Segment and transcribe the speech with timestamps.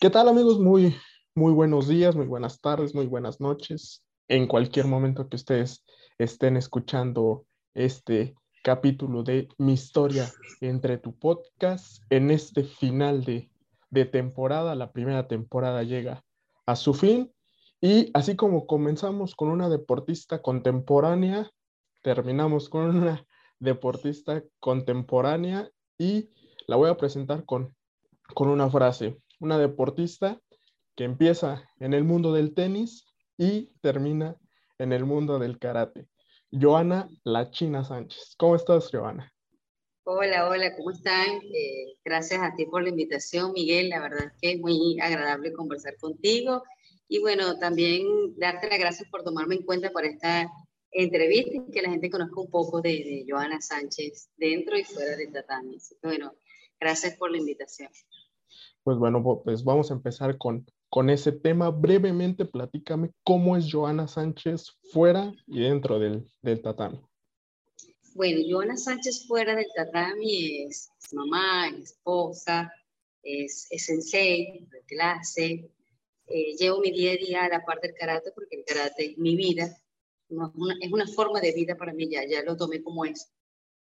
[0.00, 0.58] ¿Qué tal amigos?
[0.58, 0.96] Muy,
[1.34, 4.02] muy buenos días, muy buenas tardes, muy buenas noches.
[4.28, 5.84] En cualquier momento que ustedes
[6.16, 8.34] estén escuchando este
[8.64, 10.32] capítulo de Mi historia
[10.62, 13.50] entre tu podcast, en este final de,
[13.90, 16.24] de temporada, la primera temporada llega
[16.64, 17.30] a su fin
[17.82, 21.50] y así como comenzamos con una deportista contemporánea,
[22.02, 23.26] terminamos con una
[23.58, 26.30] deportista contemporánea y
[26.66, 27.76] la voy a presentar con,
[28.32, 30.40] con una frase una deportista
[30.96, 34.36] que empieza en el mundo del tenis y termina
[34.78, 36.06] en el mundo del karate.
[36.52, 38.34] Joana La China Sánchez.
[38.36, 39.32] ¿Cómo estás, Joana?
[40.04, 41.40] Hola, hola, ¿cómo están?
[41.54, 43.88] Eh, gracias a ti por la invitación, Miguel.
[43.90, 46.62] La verdad es que es muy agradable conversar contigo.
[47.08, 50.50] Y bueno, también darte las gracias por tomarme en cuenta para esta
[50.90, 55.16] entrevista y que la gente conozca un poco de, de Joana Sánchez dentro y fuera
[55.16, 55.78] de tatami.
[56.02, 56.34] bueno,
[56.80, 57.90] gracias por la invitación.
[58.82, 61.70] Pues bueno, pues vamos a empezar con, con ese tema.
[61.70, 67.00] Brevemente, platícame cómo es Joana Sánchez fuera y dentro del, del tatami.
[68.14, 72.72] Bueno, Joana Sánchez fuera del tatami es, mamá, es esposa,
[73.22, 75.70] es, es sensei clase.
[76.26, 79.18] Eh, llevo mi día a día a la parte del karate porque el karate es
[79.18, 79.64] mi vida.
[79.64, 83.32] es, una, es una forma de vida para mí, ya, ya lo tomé como es.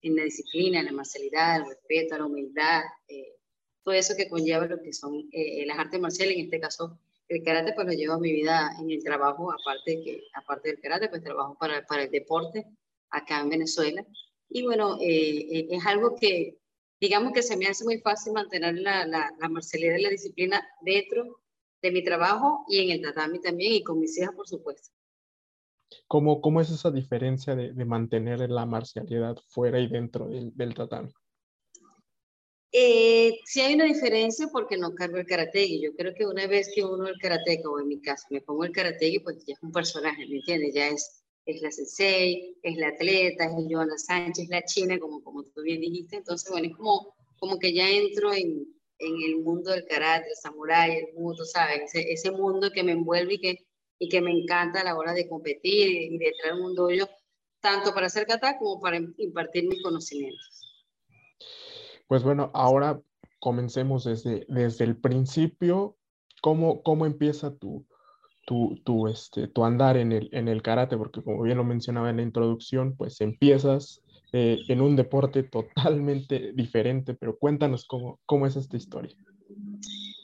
[0.03, 3.40] En la disciplina, en la marcialidad, el respeto, la humildad, eh,
[3.83, 7.45] todo eso que conlleva lo que son eh, las artes marciales, en este caso el
[7.45, 11.09] karate, pues lo llevo a mi vida en el trabajo, aparte, que, aparte del karate,
[11.09, 12.67] pues trabajo para, para el deporte
[13.09, 14.05] acá en Venezuela.
[14.49, 16.59] Y bueno, eh, eh, es algo que,
[17.01, 20.69] digamos que se me hace muy fácil mantener la, la, la marcialidad y la disciplina
[20.83, 21.41] dentro
[21.81, 24.91] de mi trabajo y en el tatami también y con mis hijas, por supuesto.
[26.09, 30.75] ¿Cómo, cómo es esa diferencia de, de mantener la marcialidad fuera y dentro del, del
[30.75, 31.13] tatami?
[32.73, 35.83] Eh, hay una diferencia porque no cargo el karategi.
[35.83, 38.65] Yo creo que una vez que uno el karateka, o en mi caso me pongo
[38.65, 40.75] el karategi, pues ya es un personaje, ¿me entiendes?
[40.75, 45.43] Ya es, es la sensei, es la atleta, es Joana Sánchez, la china, como, como
[45.45, 46.17] tú bien dijiste.
[46.17, 48.67] Entonces, bueno, es como, como que ya entro en,
[49.01, 51.91] en el mundo del karate, el samurái, el mundo, ¿sabes?
[51.95, 53.67] Ese, mundo que me envuelve y que,
[53.99, 57.09] y que me encanta a la hora de competir y de traer un mundo yo,
[57.61, 60.60] tanto para hacer kata como para impartir mis conocimientos.
[62.11, 63.01] Pues bueno, ahora
[63.39, 65.97] comencemos desde, desde el principio.
[66.43, 67.87] ¿Cómo, cómo empieza tu,
[68.45, 70.97] tu, tu, este, tu andar en el, en el karate?
[70.97, 75.45] Porque como bien lo mencionaba en la introducción, pues empiezas eh, en un deporte
[75.85, 79.15] totalmente diferente, pero cuéntanos cómo, cómo es esta historia.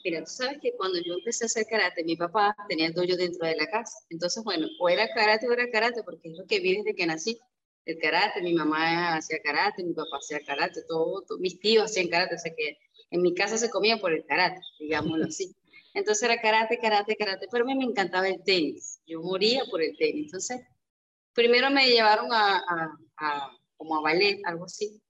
[0.03, 3.15] Mira, tú sabes que cuando yo empecé a hacer karate, mi papá tenía el dojo
[3.15, 3.97] dentro de la casa.
[4.09, 7.05] Entonces, bueno, o era karate o era karate, porque es lo que vi desde que
[7.05, 7.39] nací
[7.87, 12.35] el karate, mi mamá hacía karate, mi papá hacía karate, todo, mis tíos hacían karate,
[12.35, 12.77] o sea que
[13.11, 15.55] en mi casa se comía por el karate, digámoslo así.
[15.93, 19.81] Entonces era karate, karate, karate, pero a mí me encantaba el tenis, yo moría por
[19.81, 20.25] el tenis.
[20.25, 20.59] Entonces,
[21.33, 22.61] primero me llevaron a,
[23.77, 25.01] como a ballet, algo así,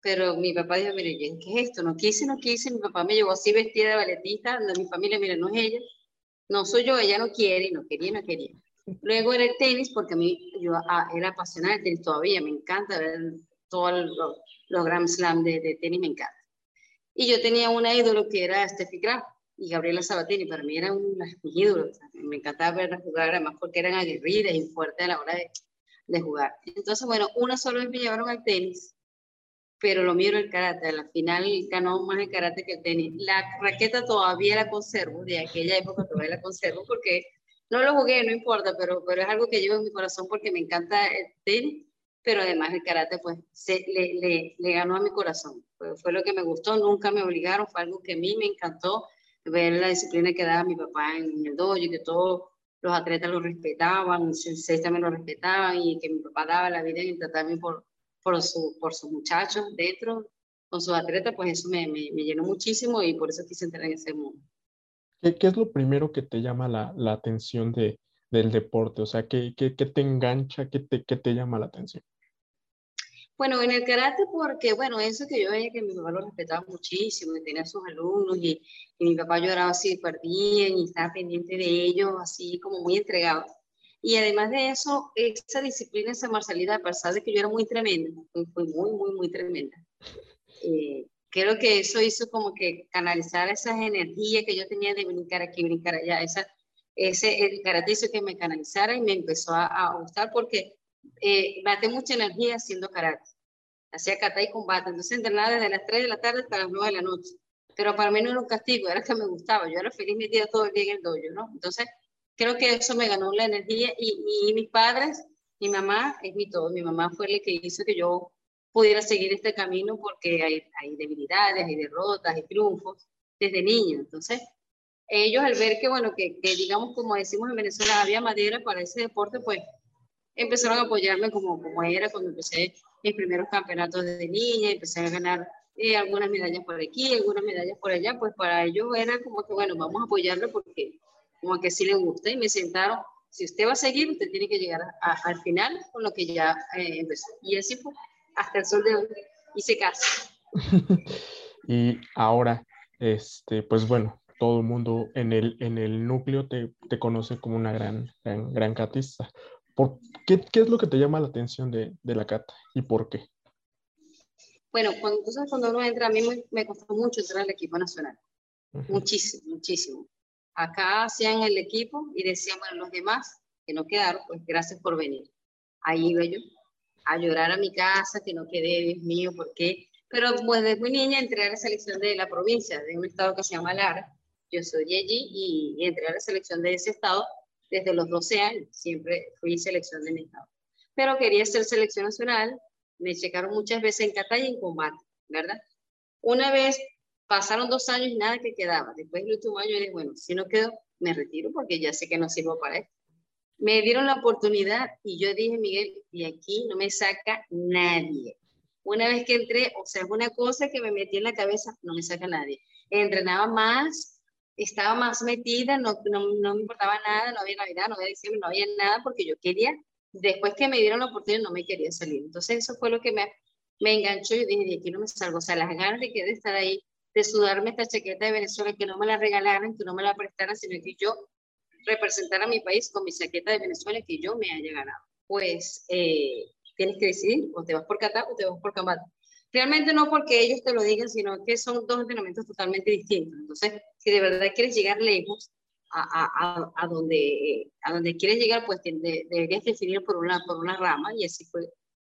[0.00, 1.82] pero mi papá dijo, mire, ¿qué es esto?
[1.82, 5.36] No quise, no quise, mi papá me llevó así vestida de balletista, mi familia, mire,
[5.36, 5.80] no es ella,
[6.48, 8.54] no soy yo, ella no quiere, no quería, no quería.
[9.02, 12.50] Luego era el tenis, porque a mí yo ah, era apasionada del tenis todavía, me
[12.50, 13.18] encanta ver
[13.68, 14.06] todos
[14.68, 16.34] los, Grand Slam de, de, tenis, me encanta.
[17.14, 19.24] Y yo tenía una ídolo que era Steffi Graf
[19.56, 23.94] y Gabriela Sabatini, para mí eran unas ídolos, me encantaba verlas jugar, además porque eran
[23.94, 25.50] aguerridas y fuertes a la hora de,
[26.06, 26.52] de jugar.
[26.66, 28.94] Entonces, bueno, una sola vez me llevaron al tenis,
[29.78, 30.92] pero lo era el karate.
[30.92, 33.12] La final ganó más el karate que el tenis.
[33.16, 37.24] La raqueta todavía la conservo, de aquella época todavía la conservo, porque
[37.70, 40.52] no lo jugué, no importa, pero, pero es algo que llevo en mi corazón porque
[40.52, 41.86] me encanta el tenis,
[42.22, 43.38] pero además el karate pues
[43.68, 45.64] le, le, ganó a mi corazón.
[45.76, 49.06] Fue, lo que me gustó, nunca me obligaron, fue algo que a mí me encantó,
[49.44, 52.44] ver la disciplina que daba mi papá en el dojo que todos
[52.80, 56.82] los atletas lo respetaban, el sensei también lo respetaban y que mi papá daba la
[56.82, 57.84] vida en tratarme por,
[58.22, 60.30] por, su, por sus muchachos dentro,
[60.68, 63.84] con sus atletas, pues eso me, me, me llenó muchísimo y por eso quise entrar
[63.84, 64.40] en ese mundo.
[65.24, 67.98] ¿Qué, ¿Qué, es lo primero que te llama la, la atención de,
[68.30, 69.00] del deporte?
[69.00, 70.68] O sea, ¿qué, qué, qué te engancha?
[70.68, 72.04] ¿Qué te, ¿Qué te llama la atención?
[73.38, 76.62] Bueno, en el karate, porque, bueno, eso que yo veía que mi papá lo respetaba
[76.68, 78.60] muchísimo, que tenía a sus alumnos y,
[78.98, 83.46] y mi papá lloraba súper bien y estaba pendiente de ellos, así como muy entregado.
[84.02, 87.64] Y además de eso, esa disciplina, esa marcialidad, a pesar de que yo era muy
[87.64, 88.10] tremenda,
[88.52, 89.74] fue muy, muy, muy tremenda.
[90.62, 95.42] Eh, creo que eso hizo como que canalizar esas energías que yo tenía de brincar
[95.42, 96.46] aquí, brincar allá, esa,
[96.94, 100.74] ese, el karate hizo que me canalizara y me empezó a, a gustar porque
[101.20, 103.28] eh, maté mucha energía haciendo karate.
[103.90, 106.86] Hacía kata y combate, entonces entrenaba desde las 3 de la tarde hasta las 9
[106.86, 107.30] de la noche.
[107.76, 110.28] pero para mí no era un castigo, era que me gustaba, yo era feliz mi
[110.28, 111.48] día todo el día en el dojo, ¿no?
[111.52, 111.86] Entonces,
[112.36, 115.24] creo que eso me ganó la energía y, y mis padres,
[115.58, 118.33] mi mamá es mi todo, mi mamá fue la que hizo que yo
[118.74, 123.06] pudiera seguir este camino porque hay, hay debilidades, hay derrotas, hay triunfos
[123.38, 123.98] desde niña.
[124.00, 124.42] Entonces,
[125.06, 128.80] ellos al ver que, bueno, que, que, digamos, como decimos en Venezuela, había madera para
[128.80, 129.60] ese deporte, pues
[130.34, 132.74] empezaron a apoyarme como, como era cuando empecé
[133.04, 137.78] mis primeros campeonatos desde niña, empecé a ganar eh, algunas medallas por aquí, algunas medallas
[137.78, 140.98] por allá, pues para ellos era como que, bueno, vamos a apoyarlo porque
[141.40, 142.98] como que sí le gusta y me sentaron,
[143.30, 146.56] si usted va a seguir, usted tiene que llegar al final con lo que ya
[146.76, 147.26] eh, empezó.
[147.40, 147.92] Y así fue,
[148.36, 149.08] hasta el sol de hoy,
[149.54, 150.28] hice caso.
[151.68, 152.64] y ahora,
[152.98, 157.56] este, pues bueno, todo el mundo en el, en el núcleo te, te conoce como
[157.56, 159.28] una gran, gran, gran catista.
[159.74, 162.82] ¿Por qué, qué, es lo que te llama la atención de, de, la cata y
[162.82, 163.28] por qué?
[164.70, 168.18] Bueno, cuando, cuando uno entra, a mí me, me costó mucho entrar al equipo nacional.
[168.72, 168.88] Uh -huh.
[168.88, 170.06] Muchísimo, muchísimo.
[170.54, 174.96] Acá hacían el equipo y decían, bueno, los demás que no quedaron, pues gracias por
[174.96, 175.28] venir.
[175.80, 176.38] Ahí iba yo
[177.04, 179.88] a llorar a mi casa, que no quedé, Dios mío, ¿por qué?
[180.08, 183.34] Pero pues desde muy niña entré a la selección de la provincia, de un estado
[183.34, 184.12] que se llama Lara.
[184.50, 187.24] Yo soy allí y, entré a la selección de ese estado
[187.70, 188.68] desde los 12 años.
[188.70, 190.46] Siempre fui selección de mi estado.
[190.94, 192.56] Pero quería ser selección nacional.
[192.98, 194.96] Me checaron muchas veces en Catay y en combate,
[195.28, 195.58] ¿verdad?
[196.20, 196.78] Una vez
[197.26, 198.94] pasaron dos años y nada que quedaba.
[198.96, 202.18] Después del último año dije, bueno, si no quedo, me retiro porque ya sé que
[202.18, 202.94] no sirvo para esto.
[203.58, 208.36] Me dieron la oportunidad y yo dije, Miguel, y aquí no me saca nadie.
[208.82, 211.74] Una vez que entré, o sea, es una cosa que me metí en la cabeza,
[211.82, 212.60] no me saca nadie.
[212.90, 214.20] Entrenaba más,
[214.56, 218.40] estaba más metida, no, no, no me importaba nada, no había Navidad, no había diciembre,
[218.40, 219.72] no había nada, porque yo quería,
[220.12, 222.22] después que me dieron la oportunidad, no me quería salir.
[222.24, 223.32] Entonces eso fue lo que me,
[223.80, 225.38] me enganchó y dije, de aquí no me salgo.
[225.38, 226.82] O sea, las ganas de, que, de estar ahí,
[227.14, 230.14] de sudarme esta chaqueta de Venezuela, que no me la regalaran, que no me la
[230.14, 231.14] prestaran, sino que yo
[231.86, 235.02] representar a mi país con mi chaqueta de Venezuela que yo me haya ganado.
[235.26, 236.44] Pues eh,
[236.76, 238.98] tienes que decidir, o te vas por Qatar o te vas por Cambat.
[239.52, 243.38] Realmente no porque ellos te lo digan, sino que son dos entrenamientos totalmente distintos.
[243.38, 245.50] Entonces, si de verdad quieres llegar lejos
[245.92, 250.42] a, a, a donde, a donde quieres llegar, pues te, de, deberías definir por una,
[250.44, 251.62] por una rama y así, fue,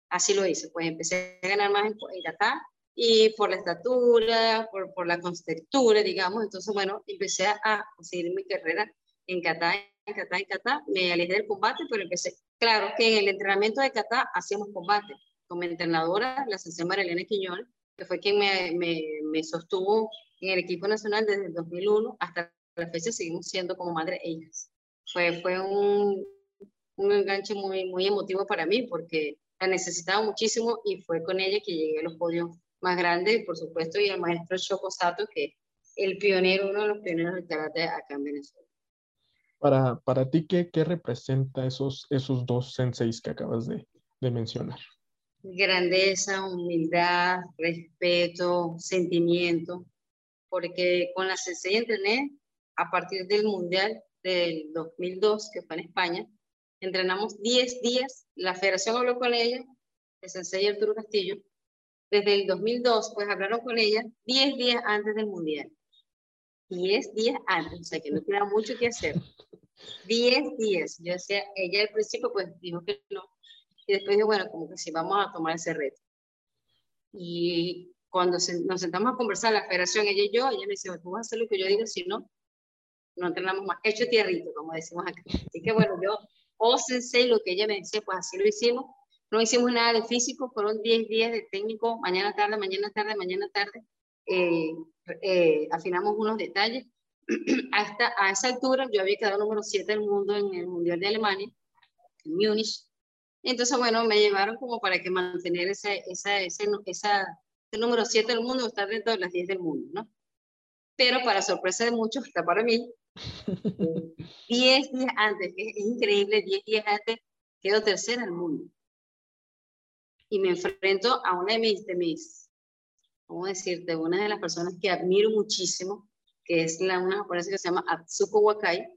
[0.09, 0.69] así lo hice.
[0.69, 2.57] Pues empecé a ganar más en, en Qatar
[2.93, 6.43] y por la estatura, por, por la constructura, digamos.
[6.43, 8.91] Entonces, bueno, empecé a, a seguir mi carrera
[9.27, 9.75] en Qatar,
[10.05, 12.35] en Qatar, en Qatar, me alejé del combate, pero empecé.
[12.59, 15.13] Claro que en el entrenamiento de Qatar hacíamos combate.
[15.47, 19.01] Con mi entrenadora, la señora Marilena Quiñón, que fue quien me, me,
[19.31, 20.09] me, sostuvo
[20.41, 24.31] en el equipo nacional desde el 2001 hasta la fecha, seguimos siendo como madre e
[24.31, 24.69] hijas.
[25.13, 26.25] Fue, fue un,
[26.97, 31.59] un enganche muy, muy emotivo para mí porque la necesitaba muchísimo y fue con ella
[31.65, 32.49] que llegué a los podios
[32.81, 35.53] más grandes, por supuesto, y el maestro Choco Sato, que es
[35.95, 38.66] el pionero, uno de los pioneros del karate acá en Venezuela.
[39.59, 43.87] Para, para ti, ¿qué, ¿qué, representa esos, esos dos senseis que acabas de,
[44.21, 44.79] de mencionar?
[45.41, 49.85] Grandeza, humildad, respeto, sentimiento,
[50.49, 52.31] porque con la sensei entrené
[52.75, 56.27] a partir del Mundial del 2002, que fue en España,
[56.79, 59.63] entrenamos 10 días, la federación habló con ella,
[60.21, 61.37] el sensei Arturo Castillo,
[62.09, 65.71] desde el 2002, pues hablaron con ella 10 días antes del Mundial.
[66.69, 69.15] 10 días antes, o sea que no queda mucho que hacer.
[70.07, 70.97] 10 días.
[70.99, 73.23] Yo decía, ella al principio pues dijo que no.
[73.85, 76.01] Y después dijo, bueno, como que sí, vamos a tomar ese reto.
[77.13, 80.89] Y cuando se, nos sentamos a conversar, la federación, ella y yo, ella me dice,
[81.01, 82.29] tú vas a hacer lo que yo diga, si no,
[83.15, 83.77] no entrenamos más.
[83.83, 85.21] Hecho tierrito, como decimos acá.
[85.25, 86.17] Así que bueno, yo,
[86.57, 88.85] o sensei, lo que ella me decía, pues así lo hicimos.
[89.29, 93.49] No hicimos nada de físico, fueron 10 días de técnico, mañana tarde, mañana tarde, mañana
[93.53, 93.83] tarde.
[94.25, 94.71] Eh,
[95.21, 96.85] eh, afinamos unos detalles.
[97.71, 101.07] Hasta a esa altura yo había quedado número 7 del mundo en el Mundial de
[101.07, 101.49] Alemania,
[102.25, 102.85] en Múnich.
[103.43, 107.21] Entonces, bueno, me llevaron como para que mantener ese, esa, ese, esa,
[107.71, 110.09] ese número 7 del mundo, estar dentro de las 10 del mundo, ¿no?
[110.95, 112.91] Pero para sorpresa de muchos, hasta para mí,
[114.49, 117.17] 10 días antes, es, es increíble, 10 días antes,
[117.61, 118.65] quedo tercera del mundo.
[120.29, 122.46] Y me enfrento a una de mis, de mis
[123.27, 123.95] ¿cómo decirte?
[123.95, 126.09] Una de las personas que admiro muchísimo,
[126.43, 128.87] que es la, una japonesa que se llama Atsuko Wakai.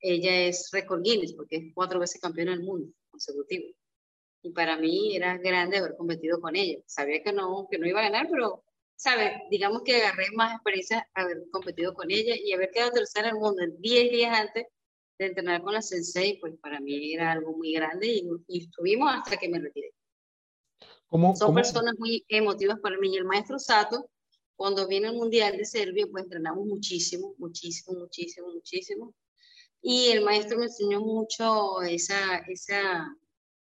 [0.00, 3.74] Ella es récord Guinness porque es cuatro veces campeona del mundo consecutivo.
[4.42, 6.78] Y para mí era grande haber competido con ella.
[6.86, 8.64] Sabía que no, que no iba a ganar, pero,
[8.96, 9.32] ¿sabes?
[9.50, 13.40] Digamos que agarré más experiencia haber competido con ella y haber quedado tercera en el
[13.40, 14.66] mundo 10 días antes
[15.18, 19.12] de entrenar con la Sensei, pues para mí era algo muy grande y, y estuvimos
[19.14, 19.92] hasta que me retiré.
[21.12, 21.56] ¿Cómo, Son cómo?
[21.56, 23.12] personas muy emotivas para mí.
[23.12, 24.08] Y el maestro Sato,
[24.56, 29.14] cuando viene el Mundial de Serbia, pues entrenamos muchísimo, muchísimo, muchísimo, muchísimo.
[29.82, 33.14] Y el maestro me enseñó mucho esa, esa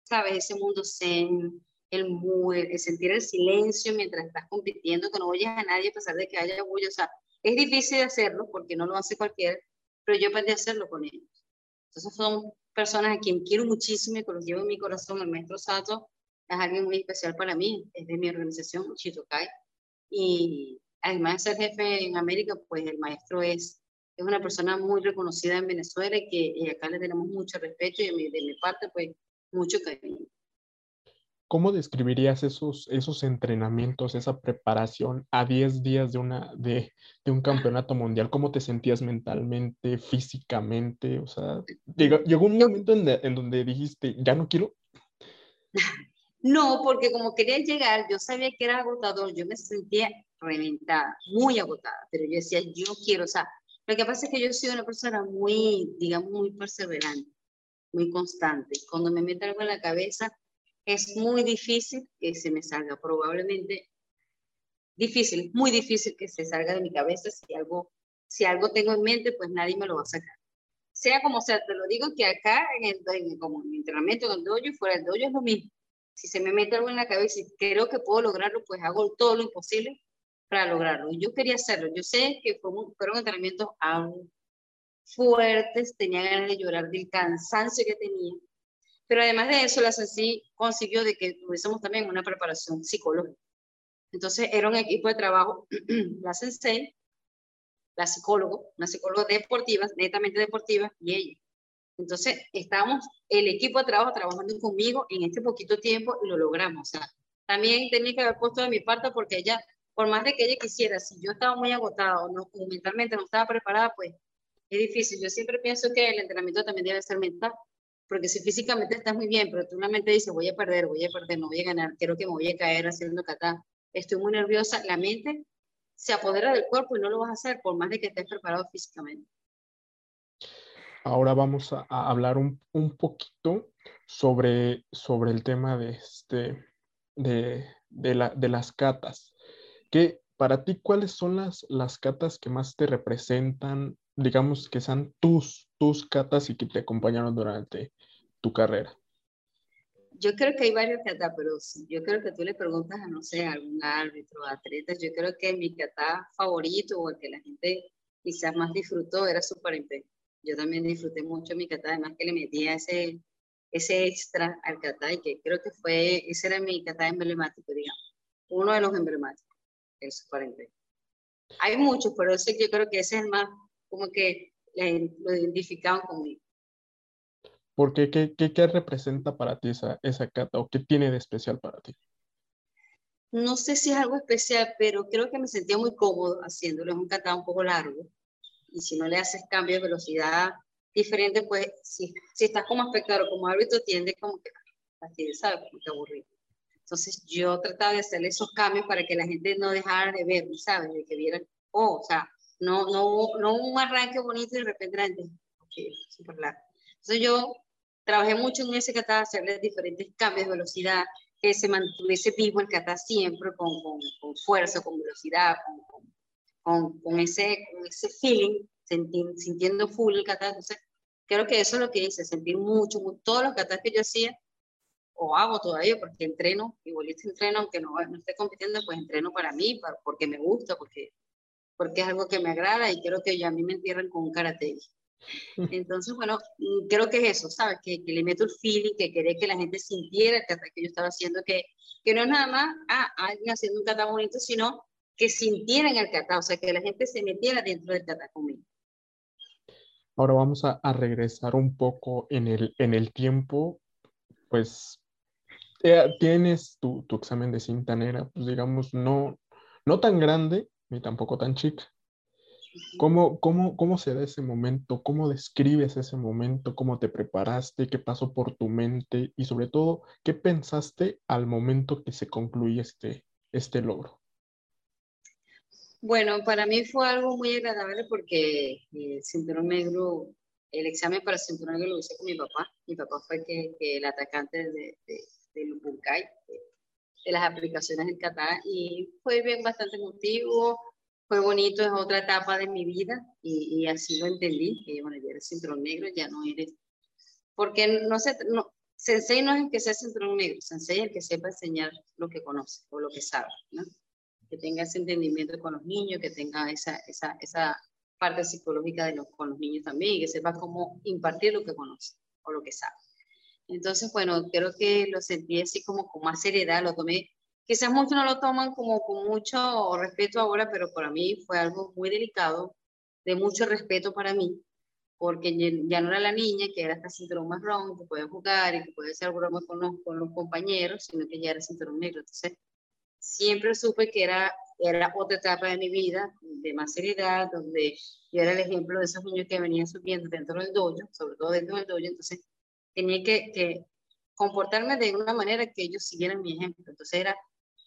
[0.05, 0.37] ¿sabes?
[0.37, 2.19] Ese mundo zen, el
[2.55, 6.29] el sentir el silencio mientras estás compitiendo, que no oyes a nadie a pesar de
[6.29, 6.87] que haya bullo.
[6.87, 7.09] O sea,
[7.43, 9.57] es difícil hacerlo porque no lo hace cualquiera,
[10.05, 11.27] pero yo aprendí a hacerlo con ellos.
[11.89, 15.21] Entonces son personas a quien quiero muchísimo y que los llevo en mi corazón.
[15.21, 16.07] El maestro Sato
[16.51, 19.47] es alguien muy especial para mí, es de mi organización, Chitokai.
[20.09, 23.81] Y además de ser jefe en América, pues el maestro es,
[24.17, 28.01] es una persona muy reconocida en Venezuela y que y acá le tenemos mucho respeto
[28.01, 29.11] y de mi, de mi parte, pues
[29.53, 30.25] mucho cariño.
[31.47, 36.91] ¿Cómo describirías esos, esos entrenamientos, esa preparación a 10 días de, una, de,
[37.25, 38.29] de, un campeonato mundial?
[38.29, 41.19] ¿Cómo te sentías mentalmente, físicamente?
[41.19, 41.63] O sea,
[41.97, 44.75] llegó, un momento en, en, donde dijiste, ya no quiero.
[46.43, 51.59] No, porque como quería llegar, yo sabía que era agotador, yo me sentía reventada, muy
[51.59, 53.47] agotada, pero yo decía, yo quiero, o sea,
[53.85, 57.29] lo que pasa es que yo soy una persona muy, digamos, muy perseverante,
[57.93, 58.79] muy constante.
[58.89, 60.35] Cuando me meto algo en la cabeza,
[60.85, 63.89] es muy difícil que se me salga, probablemente
[64.95, 67.91] difícil, muy difícil que se salga de mi cabeza si algo,
[68.27, 70.35] si algo tengo en mente, pues nadie me lo va a sacar.
[70.91, 74.39] Sea como sea, te lo digo que acá en el, como en mi entrenamiento en
[74.39, 75.71] el dojo y fuera del dojo es lo mismo.
[76.13, 79.13] Si se me mete algo en la cabeza y creo que puedo lograrlo, pues hago
[79.17, 80.01] todo lo imposible
[80.49, 81.09] para lograrlo.
[81.11, 81.89] Yo quería hacerlo.
[81.95, 84.31] Yo sé que fueron, fueron entrenamientos aún
[85.05, 88.33] fuertes, tenía ganas de llorar del cansancio que tenía,
[89.11, 93.37] pero además de eso, la CENCI consiguió de que tuviésemos también una preparación psicológica.
[94.13, 95.67] Entonces, era un equipo de trabajo,
[96.21, 96.95] la Sensei,
[97.97, 101.37] la psicóloga, una psicóloga deportiva, netamente deportiva, y ella.
[102.01, 106.89] Entonces, estábamos el equipo de trabajo trabajando conmigo en este poquito tiempo y lo logramos.
[106.89, 107.07] O sea,
[107.45, 109.59] también tenía que haber puesto de mi parte porque ella,
[109.93, 113.23] por más de que ella quisiera, si yo estaba muy agotada o, no, mentalmente no
[113.25, 114.13] estaba preparada, pues
[114.69, 115.19] es difícil.
[115.21, 117.51] Yo siempre pienso que el entrenamiento también debe ser mental
[118.11, 121.05] porque si físicamente estás muy bien, pero tú una mente dice, voy a perder, voy
[121.05, 124.19] a perder, no voy a ganar, creo que me voy a caer haciendo kata, estoy
[124.19, 125.45] muy nerviosa, la mente
[125.95, 128.25] se apodera del cuerpo y no lo vas a hacer por más de que estés
[128.27, 129.25] preparado físicamente.
[131.03, 133.71] Ahora vamos a, hablar un, un, poquito
[134.05, 136.63] sobre, sobre el tema de, este,
[137.15, 139.33] de, de, la, de las catas.
[139.89, 143.97] ¿Qué, para ti, ¿cuáles son las, las catas que más te representan?
[144.15, 147.91] Digamos que sean tus, tus catas y que te acompañaron durante
[148.39, 148.95] tu carrera?
[150.11, 151.49] Yo creo que hay varios catas, pero
[151.89, 155.33] yo creo que tú le preguntas a, no sé, a algún árbitro, atleta, yo creo
[155.39, 157.91] que mi kata favorito o el que la gente
[158.21, 160.05] quizás más disfrutó era Super Imperio.
[160.43, 163.19] Yo también disfruté mucho mi kata, además que le metía ese,
[163.71, 168.15] ese extra al kata y que creo que fue, ese era mi kata emblemático, digamos,
[168.49, 169.57] uno de los emblemáticos,
[169.99, 170.73] el Super Imperio.
[171.59, 173.47] Hay muchos, pero ese, yo creo que ese es el más,
[173.89, 176.41] como que lo identificaban conmigo.
[177.75, 178.09] ¿Por qué?
[178.09, 181.95] ¿Qué, qué, representa para ti esa, esa cata o qué tiene de especial para ti?
[183.31, 186.91] No sé si es algo especial, pero creo que me sentía muy cómodo haciéndolo.
[186.91, 188.07] Es un kata un poco largo
[188.71, 190.51] y si no le haces cambio de velocidad
[190.93, 194.51] diferente, pues si, si estás como espectador, como árbitro, tiende como que,
[195.01, 195.59] así, ¿sabes?
[195.69, 196.27] Como que aburrido.
[196.73, 200.45] Entonces yo trataba de hacerle esos cambios para que la gente no dejara de ver,
[200.57, 200.91] ¿sabes?
[200.93, 204.97] De que vieran, oh, o sea, no, no, no un arranque bonito y de repente
[204.97, 205.23] la gente,
[205.59, 205.73] ok,
[206.09, 206.59] súper largo.
[206.95, 207.55] Entonces yo
[208.03, 211.05] trabajé mucho en ese kata, hacerle diferentes cambios de velocidad,
[211.41, 216.10] que se mantuviese vivo el kata siempre con, con, con fuerza, con velocidad, con, con,
[217.17, 218.65] ese, ese feeling,
[219.35, 220.49] sintiendo full el kata.
[220.49, 220.77] Entonces,
[221.25, 224.37] creo que eso es lo que hice, sentir mucho, todos los katas que yo hacía,
[225.13, 229.51] o hago todavía porque entreno, igualito entreno, aunque no, no esté compitiendo, pues entreno para
[229.51, 231.13] mí, para, porque me gusta, porque,
[231.77, 234.23] porque es algo que me agrada y creo que ya a mí me entierran con
[234.23, 234.77] un karate.
[235.71, 236.39] Entonces, bueno,
[236.89, 237.77] creo que es eso, ¿sabes?
[237.83, 240.81] Que, que le meto el feeling, que quería que la gente sintiera el kata que
[240.81, 241.63] yo estaba haciendo, que,
[242.03, 244.83] que no es nada más ah, alguien haciendo un kata bonito, sino
[245.15, 248.63] que sintieran el kata, o sea, que la gente se metiera dentro del conmigo.
[250.15, 253.79] Ahora vamos a, a regresar un poco en el, en el tiempo,
[254.49, 255.01] pues
[255.83, 259.39] eh, tienes tu, tu, examen de cinta negra, pues digamos, no,
[259.85, 261.83] no tan grande ni tampoco tan chica.
[262.97, 265.03] ¿Cómo, cómo, ¿Cómo se da ese momento?
[265.03, 266.75] ¿Cómo describes ese momento?
[266.75, 267.87] ¿Cómo te preparaste?
[267.87, 269.33] ¿Qué pasó por tu mente?
[269.35, 274.20] Y sobre todo, ¿qué pensaste al momento que se concluye este, este logro?
[276.01, 280.33] Bueno, para mí fue algo muy agradable porque el eh, cinturón negro,
[280.71, 282.67] el examen para el cinturón negro lo hice con mi papá.
[282.87, 285.19] Mi papá fue que, el atacante de, de,
[285.53, 286.53] del de,
[287.25, 290.79] de, las aplicaciones del Qatar y fue bien bastante emotivo
[291.31, 295.29] fue bonito, es otra etapa de mi vida y, así lo entendí, que bueno, ya
[295.29, 296.73] eres cinturón negro, ya no eres,
[297.55, 301.13] porque no sé, no, Sensei no es el que sea cinturón negro, Sensei es el
[301.13, 303.83] que sepa enseñar lo que conoce o lo que sabe, ¿no?
[304.51, 307.75] Que tenga ese entendimiento con los niños, que tenga esa, esa, esa
[308.19, 311.73] parte psicológica de los, con los niños también, y que sepa cómo impartir lo que
[311.73, 312.93] conoce o lo que sabe.
[313.67, 317.31] Entonces, bueno, creo que lo sentí así como con más seriedad, lo tomé
[317.71, 321.93] Quizás muchos no lo toman como con mucho respeto ahora, pero para mí fue algo
[321.95, 322.75] muy delicado,
[323.23, 324.61] de mucho respeto para mí,
[325.17, 325.55] porque
[325.87, 328.91] ya no era la niña que era hasta cinturón marrón, que podía jugar y que
[328.91, 332.19] podía hacer bromas con los, con los compañeros, sino que ya era cinturón negro.
[332.19, 332.57] Entonces,
[333.21, 337.97] siempre supe que era, era otra etapa de mi vida, de más seriedad, donde
[338.31, 341.51] yo era el ejemplo de esos niños que venían subiendo dentro del dojo, sobre todo
[341.51, 342.43] dentro del dojo, entonces
[342.93, 343.85] tenía que, que
[344.35, 346.83] comportarme de una manera que ellos siguieran mi ejemplo.
[346.87, 347.35] Entonces era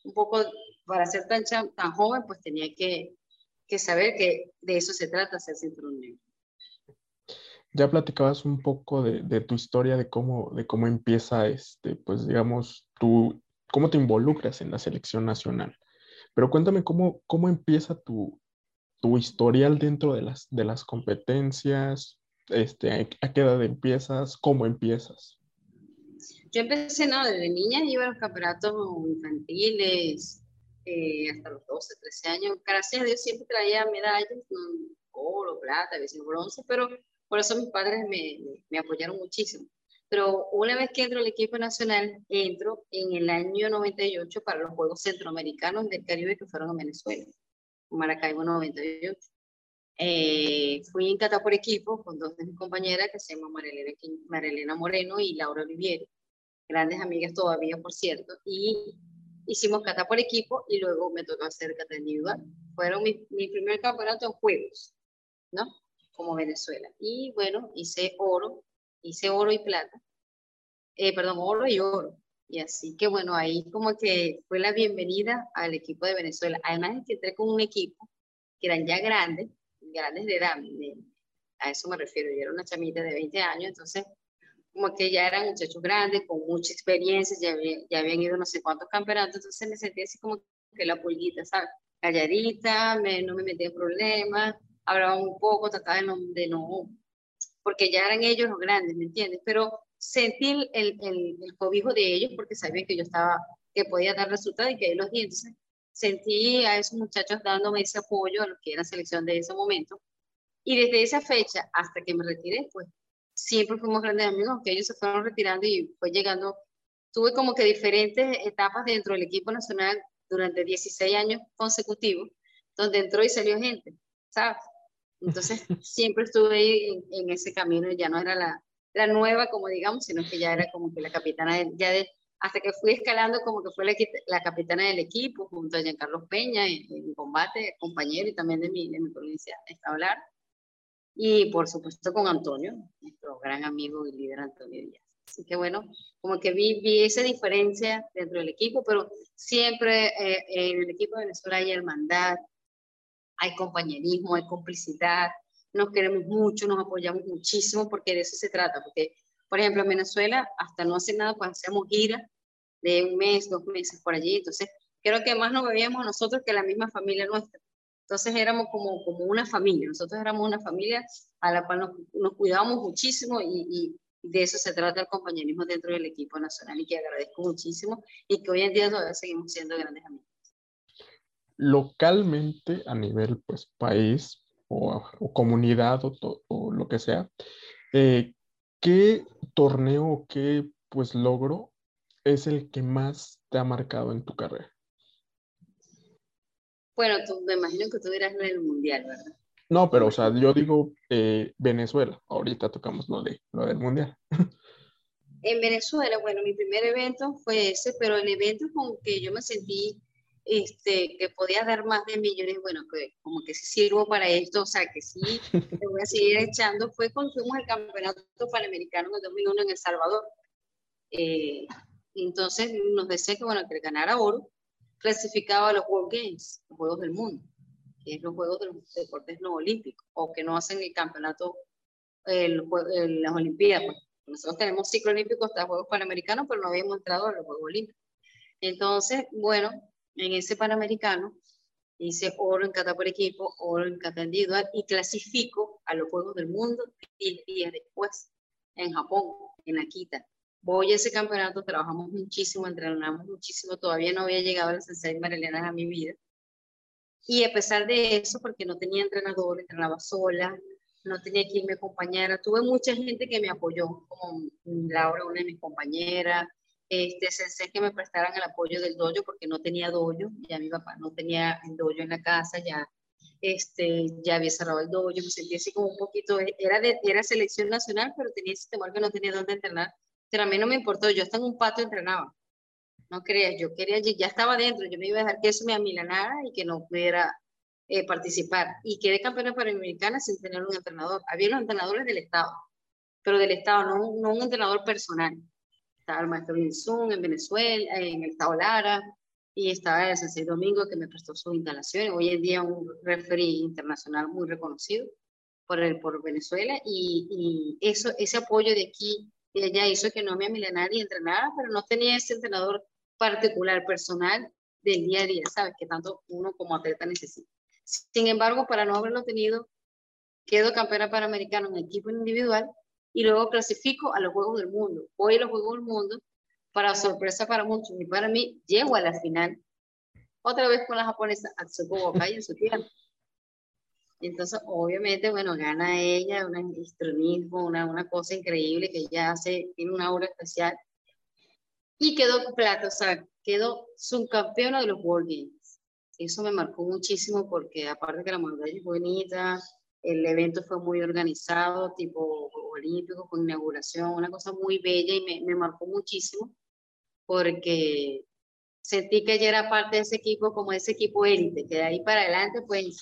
[0.05, 0.45] un poco,
[0.85, 1.43] para ser tan,
[1.75, 3.17] tan joven, pues tenía que,
[3.67, 6.21] que saber que de eso se trata, ser cinturón negro.
[7.73, 12.29] Ya platicabas un poco de, de, tu historia, de cómo, de cómo empieza, este, pues
[12.29, 13.43] digamos, tú,
[13.75, 15.77] cómo te involucras en la selección nacional.
[16.33, 18.41] Pero cuéntame cómo, cómo empieza tu,
[19.01, 25.41] tu historial dentro de las, de las competencias, este, a qué edad empiezas, cómo empiezas.
[26.53, 28.77] Yo empecé, no, desde niña iba a los campeonatos
[29.09, 30.41] infantiles,
[30.85, 32.59] eh, hasta los 12, 13 años.
[32.65, 34.29] Gracias a Dios siempre traía medallas,
[35.11, 36.89] oro, plata, a veces bronce, pero
[37.27, 38.39] por eso mis padres me,
[38.71, 39.67] me, apoyaron muchísimo.
[40.15, 44.71] Pero una vez que entro al equipo nacional, entro en el año 98 para los
[44.71, 47.25] Juegos Centroamericanos del Caribe que fueron a Venezuela,
[47.91, 49.13] Maracaibo 98.
[49.99, 53.55] Eh, fui en Cata por equipo con dos de mis compañeras que se llaman
[54.29, 56.07] Marilena Moreno y Laura Olivieri
[56.69, 58.97] grandes amigas todavía, por cierto, y
[59.49, 62.41] hicimos cata por equipo y luego me tocó hacer cata individual.
[62.77, 64.95] Fueron mi, mi primer campeonato en juegos,
[65.51, 65.65] ¿no?
[66.15, 66.89] Como Venezuela.
[67.01, 68.63] Y bueno, hice oro,
[69.05, 70.01] hice oro y plata,
[70.97, 72.17] eh, perdón, oro y oro.
[72.49, 76.59] Y así que bueno, ahí como que fue la bienvenida al equipo de Venezuela.
[76.65, 78.09] Además es que entré con un equipo
[78.61, 79.51] que eran ya grandes,
[79.81, 80.57] grandes de edad,
[81.59, 84.05] a eso me refiero, yo era una chamita de 20 años, entonces
[84.73, 87.57] como que ya eran muchachos grandes, con mucha experiencia, ya,
[87.89, 90.43] ya habían ido no sé cuántos campeonatos, entonces me sentía así como
[90.75, 91.69] que la pulguita, ¿sabes?
[92.01, 96.01] Calladita, me, no me metía en problemas, hablaba un poco, trataba
[96.35, 96.91] de no,
[97.65, 99.41] porque ya eran ellos los grandes, ¿me entiendes?
[99.45, 103.39] Pero sentí el, el, el, cobijo de ellos porque sabía que yo estaba,
[103.75, 105.55] que podía dar resultados y que ellos los di, entonces
[105.93, 110.01] sentí a esos muchachos dándome ese apoyo a lo que era selección de ese momento.
[110.65, 112.87] Y desde esa fecha hasta que me retiré, pues
[113.35, 116.57] siempre fuimos grandes amigos, aunque ellos se fueron retirando y fue llegando,
[117.13, 122.29] tuve como que diferentes etapas dentro del equipo nacional durante 16 años consecutivos,
[122.77, 123.95] donde entró y salió gente,
[124.31, 124.57] ¿sabes?
[125.27, 130.05] Entonces siempre estuve ahí en, ese camino, ya no era la, la, nueva, como digamos,
[130.05, 132.09] sino que ya era como que la capitana, ya de,
[132.41, 133.95] hasta que fui escalando como que fue la,
[134.27, 138.71] la capitana del equipo, junto a Giancarlo Peña, en, en combate, compañero y también de
[138.71, 140.19] mi, de mi provincia, de hablar
[141.15, 145.03] y por supuesto con Antonio, nuestro gran amigo y líder Antonio Díaz.
[145.27, 145.83] Así que bueno,
[146.21, 151.17] como que vi, vi esa diferencia dentro del equipo, pero siempre eh, en el equipo
[151.17, 152.37] de Venezuela hay hermandad,
[153.39, 155.31] hay compañerismo, hay complicidad,
[155.73, 159.17] nos queremos mucho, nos apoyamos muchísimo porque de eso se trata, porque
[159.49, 162.31] por ejemplo en Venezuela hasta no hace nada pues hacemos gira
[162.81, 164.69] de un mes, dos meses por allí, entonces
[165.03, 167.61] creo que más nos veíamos nosotros que la misma familia nuestra.
[168.03, 171.05] Entonces éramos como, como una familia, nosotros éramos una familia
[171.41, 175.67] a la cual nos, nos cuidábamos muchísimo y, y, de eso se trata el compañerismo
[175.67, 179.53] dentro del equipo nacional y que agradezco muchísimo y que hoy en día todavía seguimos
[179.53, 180.34] siendo grandes amigos.
[181.57, 187.29] Localmente, a nivel pues país o, o comunidad o, o, lo que sea,
[187.93, 188.35] eh,
[188.81, 191.73] ¿qué torneo o qué pues logro
[192.25, 194.71] es el que más te ha marcado en tu carrera?
[196.97, 199.37] Bueno, tú, me imagino que tú dirás en el Mundial, ¿verdad?
[199.69, 202.21] No, pero, o sea, yo digo eh, Venezuela.
[202.29, 204.17] Ahorita tocamos lo, de, lo del Mundial.
[205.43, 209.43] En Venezuela, bueno, mi primer evento fue ese, pero el evento con que yo me
[209.43, 210.01] sentí
[210.45, 214.63] este, que podía dar más de millones, bueno, que como que sí sirvo para esto,
[214.63, 219.09] o sea, que sí, te voy a seguir echando, fue cuando fuimos al Campeonato Panamericano
[219.09, 220.25] en el 2001 en El Salvador.
[221.11, 221.67] Eh,
[222.15, 224.51] entonces nos decía que, bueno, que ganara oro,
[224.99, 227.43] clasificado a los World Games, los Juegos del Mundo,
[228.05, 231.57] que es los Juegos de los Deportes No Olímpicos, o que no hacen el campeonato,
[232.27, 232.63] el,
[233.23, 233.87] las Olimpiadas.
[233.87, 233.99] Pues.
[234.27, 238.03] Nosotros tenemos ciclo olímpico hasta Juegos Panamericanos, pero no habíamos entrado a los Juegos Olímpicos.
[238.61, 239.71] Entonces, bueno,
[240.17, 241.35] en ese Panamericano
[241.99, 246.35] hice oro en kata por equipo, oro en kata individual y clasifico a los Juegos
[246.35, 246.85] del Mundo
[247.19, 248.31] 10 días después
[248.77, 249.23] en Japón,
[249.65, 250.25] en Akita.
[250.61, 255.19] Voy a ese campeonato, trabajamos muchísimo, entrenamos muchísimo, todavía no había llegado a la Sensei
[255.19, 256.15] Marilena a mi vida.
[257.27, 260.59] Y a pesar de eso, porque no tenía entrenador, entrenaba sola,
[261.05, 265.45] no tenía quien me acompañara, tuve mucha gente que me apoyó, como Laura, una de
[265.45, 266.47] mis compañeras,
[266.89, 270.13] este, sensei que me prestaran el apoyo del dojo porque no tenía dojo,
[270.49, 272.87] ya mi papá no tenía el dojo en la casa, ya,
[273.41, 277.23] este, ya había cerrado el dojo, me sentía así como un poquito, era, de, era
[277.23, 279.93] selección nacional, pero tenía ese temor que no tenía dónde entrenar,
[280.31, 282.35] pero a mí no me importó, yo hasta en un patio entrenaba,
[283.11, 285.75] no creía, yo quería, ya estaba dentro, yo me iba a dejar que eso me
[285.75, 287.33] amilanara y que no pudiera
[287.89, 292.51] eh, participar, y quedé campeona panamericana sin tener un entrenador, había los entrenadores del Estado,
[293.23, 295.35] pero del Estado, no, no un entrenador personal
[296.05, 299.03] estaba el maestro Zoom en Venezuela, en el Estado Lara,
[299.55, 302.13] y estaba el Sensei Domingo que me prestó sus instalaciones.
[302.13, 305.07] Hoy en día un referee internacional muy reconocido
[305.67, 310.23] por, el, por Venezuela, y, y, eso, ese apoyo de aquí y allá hizo que
[310.23, 312.85] no me amilenara y entrenara, pero no tenía ese entrenador
[313.17, 315.73] particular, personal, del día a día, ¿sabes?
[315.79, 317.49] Que tanto uno como atleta necesita.
[317.85, 319.71] Sin embargo, para no haberlo tenido,
[320.45, 322.69] quedo campeona panamericana en equipo individual
[323.15, 325.07] y luego clasifico a los Juegos del Mundo.
[325.17, 326.19] Voy a los Juegos del Mundo,
[326.73, 329.57] para sorpresa para muchos y para mí, llego a la final,
[330.43, 332.87] otra vez con la japonesa Atsuko Wakai en su tiempo.
[334.21, 339.93] Entonces, obviamente, bueno, gana ella, un histrionismo, una, una cosa increíble que ella hace, tiene
[339.93, 340.77] una aura especial.
[341.99, 345.81] Y quedó plata, o sea, quedó subcampeona de los World Games.
[346.19, 349.61] Eso me marcó muchísimo porque aparte que la modalidad es bonita,
[350.03, 355.41] el evento fue muy organizado, tipo olímpico, con inauguración, una cosa muy bella y me,
[355.45, 356.53] me marcó muchísimo
[357.27, 358.25] porque
[358.83, 362.05] sentí que ella era parte de ese equipo como ese equipo élite, que de ahí
[362.05, 363.01] para adelante pues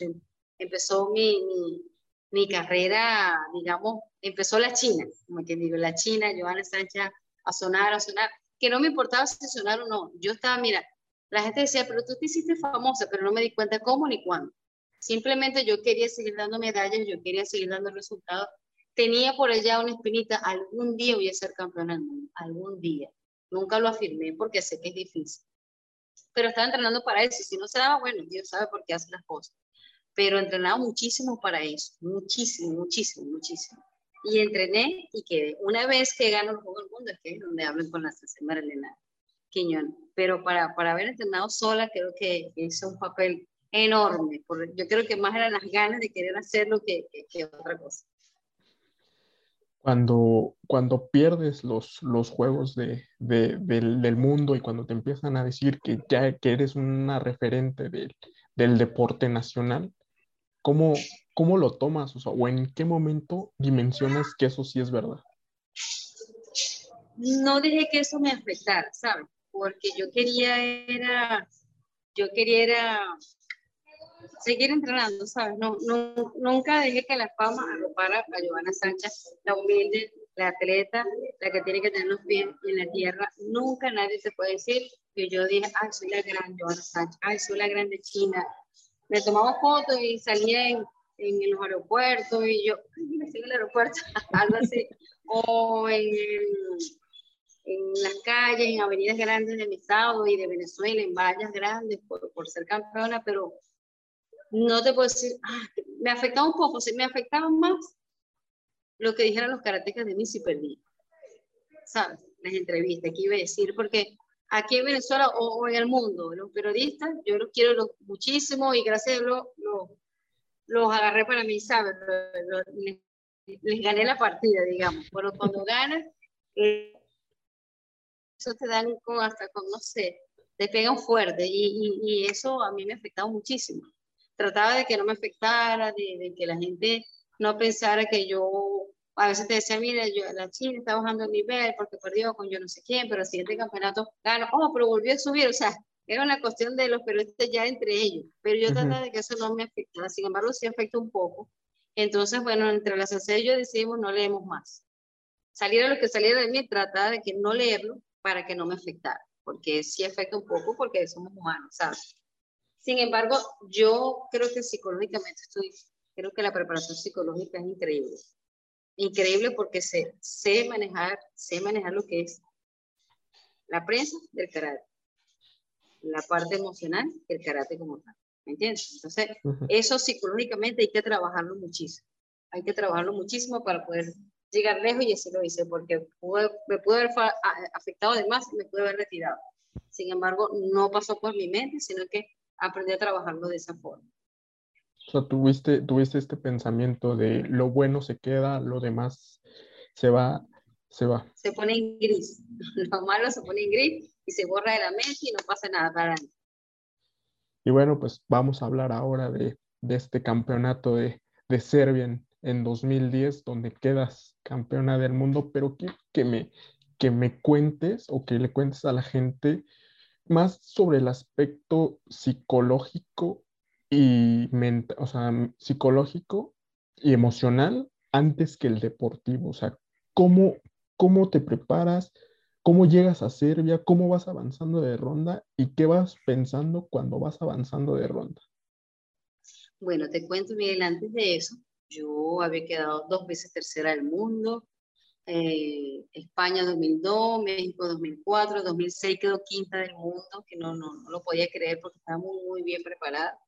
[0.58, 1.82] empezó mi, mi,
[2.30, 7.02] mi carrera, digamos, empezó la China, como que digo, la China, Joana Sánchez,
[7.44, 10.85] a sonar, a sonar, que no me importaba si sonar o no, yo estaba, mira,
[11.30, 14.22] la gente decía, pero tú te hiciste famosa, pero no me di cuenta cómo ni
[14.22, 14.52] cuándo.
[15.00, 18.46] Simplemente yo quería seguir dando medallas, yo quería seguir dando resultados.
[18.94, 23.11] Tenía por allá una espinita, algún día voy a ser campeona del mundo, algún día.
[23.50, 25.44] Nunca lo afirmé porque sé que es difícil.
[26.35, 27.42] Pero estaba entrenando para eso.
[27.42, 29.55] Si no se daba, bueno, Dios sabe por qué hace las cosas.
[30.14, 31.94] Pero entrenaba muchísimo para eso.
[32.00, 33.83] Muchísimo, muchísimo, muchísimo.
[34.24, 35.57] Y entrené y quedé.
[35.61, 38.12] Una vez que gano el Juego del Mundo, es que es donde hablan con la
[38.12, 38.96] señora Elena
[39.48, 39.96] Quiñón.
[40.14, 44.44] Pero para, para haber entrenado sola, creo que es un papel enorme.
[44.76, 48.05] Yo creo que más eran las ganas de querer hacerlo que, que, otra cosa.
[49.83, 55.37] Cuando, cuando pierdes los, los juegos de, de, del, del, mundo y cuando te empiezan
[55.37, 58.16] a decir que ya que eres una referente del,
[58.55, 59.92] del deporte nacional,
[60.62, 60.95] ¿cómo,
[61.35, 62.14] ¿cómo lo tomas?
[62.14, 65.21] O, sea, ¿O en qué momento dimensionas que eso sí es verdad?
[67.16, 69.27] No dejé que eso me afectara, ¿sabes?
[69.51, 71.49] Porque yo quería era,
[72.14, 73.18] yo quería era
[74.44, 75.58] seguir entrenando, ¿sabes?
[75.58, 81.04] No, no, nunca dejé que la fama arropara a Giovanna Sánchez, la humilde, la atleta,
[81.40, 83.30] la que tiene que tener los pies en la tierra.
[83.38, 84.82] Nunca nadie se puede decir
[85.14, 88.44] que yo dije, ay, soy la gran Giovanna Sánchez, ay, soy la grande China.
[89.08, 90.85] Me tomaba fotos y salía en,
[91.18, 94.00] en los aeropuertos y yo, ay, en el aeropuerto,
[94.32, 94.88] algo así.
[95.26, 96.06] O en,
[97.64, 102.00] en las calles, en avenidas grandes de mi estado y de Venezuela, en vallas grandes
[102.08, 103.52] por, por ser campeona, pero
[104.52, 105.68] no te puedo decir, ah,
[106.00, 107.96] me afectaba un poco, me afectaba más
[108.98, 110.80] lo que dijeron los karatecas de mí si perdí.
[111.86, 112.20] ¿Sabes?
[112.42, 114.16] Las entrevistas que iba a decir, porque
[114.50, 119.18] aquí en Venezuela o, en el mundo, los periodistas, yo los quiero muchísimo y gracias
[119.18, 119.46] a Dios
[120.66, 121.94] los agarré para mí, ¿sabes?
[123.46, 125.06] les, gané la partida, digamos.
[125.12, 126.04] Pero cuando ganas,
[126.56, 126.92] eh,
[128.38, 130.20] eso te dan con, hasta con, no sé,
[130.56, 133.82] te pegan fuerte y, y, y eso a mí me ha afectado muchísimo
[134.37, 137.07] trataba de que no me afectara, de, que la gente
[137.38, 138.49] no pensara que yo,
[139.16, 142.49] a veces te decía, mira, yo, la China está bajando el nivel porque perdió con
[142.51, 145.53] yo no sé quién, pero el siguiente campeonato ganó, oh, pero volvió a subir, o
[145.53, 145.73] sea,
[146.07, 149.35] era una cuestión de los periodistas ya entre ellos, pero yo trataba de que eso
[149.38, 151.49] no me afectara, sin embargo sí afecta un poco.
[151.95, 154.83] Entonces, bueno, entre las y yo decidimos no leemos más.
[155.53, 158.75] Saliera lo que saliera de mí, trataba de que no leerlo para que no me
[158.75, 162.16] afectara, porque sí afecta un poco porque somos humanos, ¿sabes?
[162.83, 163.37] Sin embargo,
[163.71, 165.73] yo creo que psicológicamente estoy,
[166.14, 168.16] creo que la preparación psicológica es increíble.
[168.97, 172.42] Increíble porque sé, sé manejar, sé manejar lo que es
[173.68, 174.85] la prensa del karate,
[176.03, 178.14] la parte emocional del karate como tal.
[178.45, 178.92] ¿me entiendes?
[178.95, 179.29] Entonces,
[179.68, 182.07] eso psicológicamente hay que trabajarlo muchísimo.
[182.51, 184.12] Hay que trabajarlo muchísimo para poder
[184.51, 186.07] llegar lejos y así lo hice, porque
[186.66, 187.11] me pudo haber
[187.73, 189.37] afectado además y me pude haber retirado.
[189.90, 192.27] Sin embargo, no pasó por mi mente, sino que
[192.58, 194.08] aprendí a trabajarlo de esa forma.
[195.08, 199.42] O sea, tuviste, tuviste este pensamiento de lo bueno se queda, lo demás
[199.94, 200.46] se va,
[200.90, 201.26] se va.
[201.34, 202.42] Se pone en gris.
[202.90, 205.68] Lo malo se pone en gris y se borra de la mente y no pasa
[205.68, 206.30] nada para mí.
[207.64, 212.26] Y bueno, pues vamos a hablar ahora de, de este campeonato de, de Serbia en,
[212.42, 216.50] en, 2010, donde quedas campeona del mundo, pero que, que, me,
[216.98, 219.64] que me cuentes o que le cuentes a la gente
[220.33, 223.45] más sobre el aspecto psicológico
[223.90, 226.55] y mental, o sea, psicológico
[226.97, 229.51] y emocional antes que el deportivo.
[229.51, 229.79] O sea,
[230.14, 230.57] ¿cómo,
[230.97, 232.12] cómo te preparas?
[232.62, 233.83] ¿Cómo llegas a Serbia?
[233.85, 235.45] ¿Cómo vas avanzando de ronda?
[235.57, 238.40] ¿Y qué vas pensando cuando vas avanzando de ronda?
[239.81, 241.57] Bueno, te cuento, Miguel, antes de eso,
[241.88, 244.64] yo había quedado dos veces tercera del mundo,
[245.26, 251.22] eh, España 2002, México 2004, 2006 quedó quinta del mundo, que no, no, no lo
[251.22, 253.38] podía creer porque estaba muy, muy bien preparada.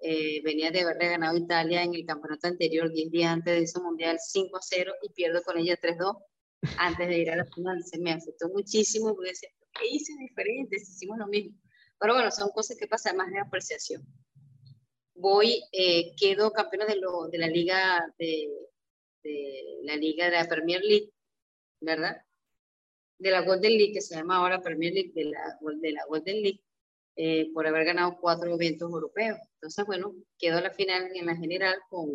[0.00, 3.80] Eh, venía de haberle ganado Italia en el campeonato anterior, 10 días antes de ese
[3.80, 6.16] mundial, 5 a 0 y pierdo con ella 3-2
[6.78, 7.82] antes de ir a la final.
[7.84, 10.76] Se me afectó muchísimo porque decía, ¿qué hice diferente?
[10.76, 11.56] Hicimos lo mismo.
[11.98, 14.04] Pero bueno, son cosas que pasan más de apreciación.
[15.14, 18.50] Voy, eh, quedo campeona de, lo, de la liga de,
[19.26, 21.10] de la liga de la Premier League,
[21.80, 22.22] ¿verdad?
[23.18, 26.42] De la Golden League, que se llama ahora Premier League, de la, de la Golden
[26.42, 26.62] League,
[27.16, 29.38] eh, por haber ganado cuatro eventos europeos.
[29.54, 32.08] Entonces, bueno, quedó la final en la general con,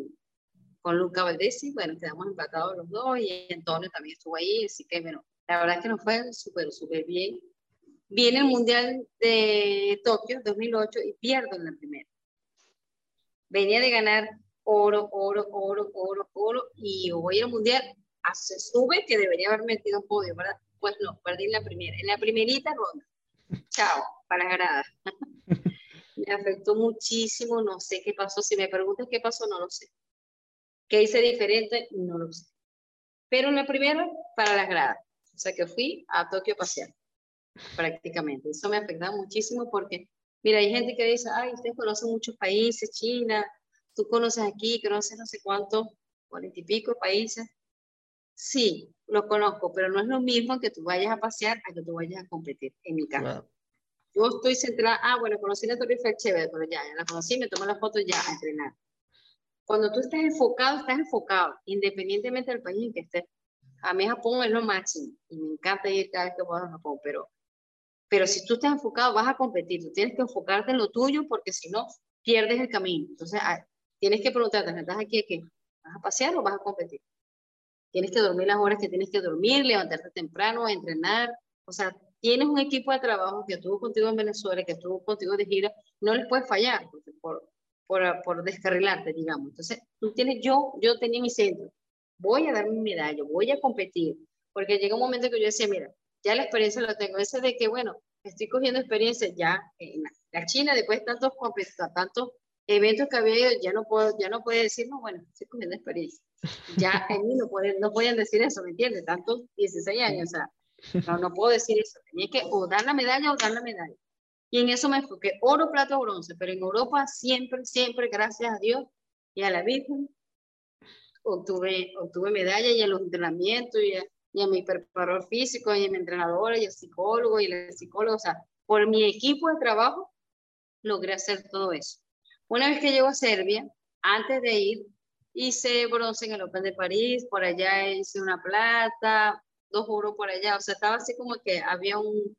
[0.81, 5.01] con Luca Valdesi, bueno, quedamos empatados los dos y Antonio también estuvo ahí, así que,
[5.01, 7.39] bueno, la verdad es que nos fue súper, súper bien.
[8.07, 12.09] Viene el Mundial de Tokio 2008 y pierdo en la primera.
[13.49, 14.29] Venía de ganar
[14.71, 17.83] oro, oro, oro, oro, oro, y voy al mundial,
[18.33, 20.55] se sube que debería haber metido un podio, ¿verdad?
[20.79, 23.05] Pues no, perdí en la primera, en la primerita ronda.
[23.69, 24.83] Chao, para grada.
[26.15, 28.41] me afectó muchísimo, no sé qué pasó.
[28.41, 29.87] Si me preguntas qué pasó, no lo sé.
[30.87, 31.87] ¿Qué hice diferente?
[31.91, 32.45] No lo sé.
[33.29, 34.97] Pero en la primera, para las gradas.
[35.35, 36.93] O sea que fui a Tokio a pasear,
[37.75, 38.49] prácticamente.
[38.49, 40.07] Eso me afectaba muchísimo porque,
[40.43, 43.45] mira, hay gente que dice, ay, ustedes conocen muchos países, China,
[43.95, 45.87] tú conoces aquí, conoces no sé cuántos,
[46.27, 47.47] cuarenta y pico países.
[48.33, 51.83] Sí, lo conozco, pero no es lo mismo que tú vayas a pasear a que
[51.83, 53.47] tú vayas a competir, en mi caso.
[54.13, 57.37] Yo estoy centrada, ah, bueno, conocí la Torre Eiffel, chévere, pero ya, ya la conocí,
[57.37, 58.73] me tomo la foto ya a entrenar.
[59.63, 63.23] Cuando tú estás enfocado, estás enfocado, independientemente del país en que estés.
[63.83, 66.69] A mí Japón es lo máximo y me encanta ir cada vez que puedo a
[66.69, 67.29] Japón, pero,
[68.09, 69.81] pero si tú estás enfocado, vas a competir.
[69.81, 71.87] Tú tienes que enfocarte en lo tuyo porque si no,
[72.23, 73.07] pierdes el camino.
[73.09, 73.39] Entonces,
[74.01, 75.41] tienes que preguntarte, ¿estás aquí qué?
[75.83, 76.99] ¿Vas a pasear o vas a competir?
[77.91, 81.29] Tienes que dormir las horas que tienes que dormir, levantarte temprano, entrenar.
[81.65, 85.37] O sea, tienes un equipo de trabajo que estuvo contigo en Venezuela, que estuvo contigo
[85.37, 86.89] de gira, no les puedes fallar
[87.21, 87.47] por,
[87.85, 89.49] por, por descarrilarte, digamos.
[89.49, 91.71] Entonces, tú tienes, yo, yo tenía mi centro,
[92.17, 94.15] voy a dar mi medalla, voy a competir,
[94.51, 97.55] porque llega un momento que yo decía, mira, ya la experiencia la tengo, ese de
[97.55, 101.33] que, bueno, estoy cogiendo experiencia ya en la China, después de tantos,
[101.93, 102.29] tantos
[102.75, 106.23] eventos que había ya no puedo, ya no puede decir, no, bueno, estoy comiendo experiencia.
[106.77, 109.05] Ya en mí no, pueden, no podían decir eso, ¿me entiendes?
[109.05, 111.99] Tantos 16 años, o sea, no, no puedo decir eso.
[112.11, 113.95] Tenía que o dar la medalla o dar la medalla.
[114.49, 118.53] Y en eso me enfoqué, oro, plata o bronce, pero en Europa siempre, siempre, gracias
[118.53, 118.83] a Dios
[119.33, 120.09] y a la Virgen,
[121.23, 124.03] obtuve, obtuve medalla y en los entrenamientos y a,
[124.33, 128.15] y a mi preparador físico y a mi entrenadora y al psicólogo y el psicólogo,
[128.15, 130.11] o sea, por mi equipo de trabajo
[130.81, 131.99] logré hacer todo eso.
[132.51, 133.65] Una vez que llego a Serbia,
[134.01, 134.85] antes de ir,
[135.33, 140.29] hice bronce en el Open de París, por allá hice una plata, dos oro por
[140.29, 142.35] allá, o sea, estaba así como que había un,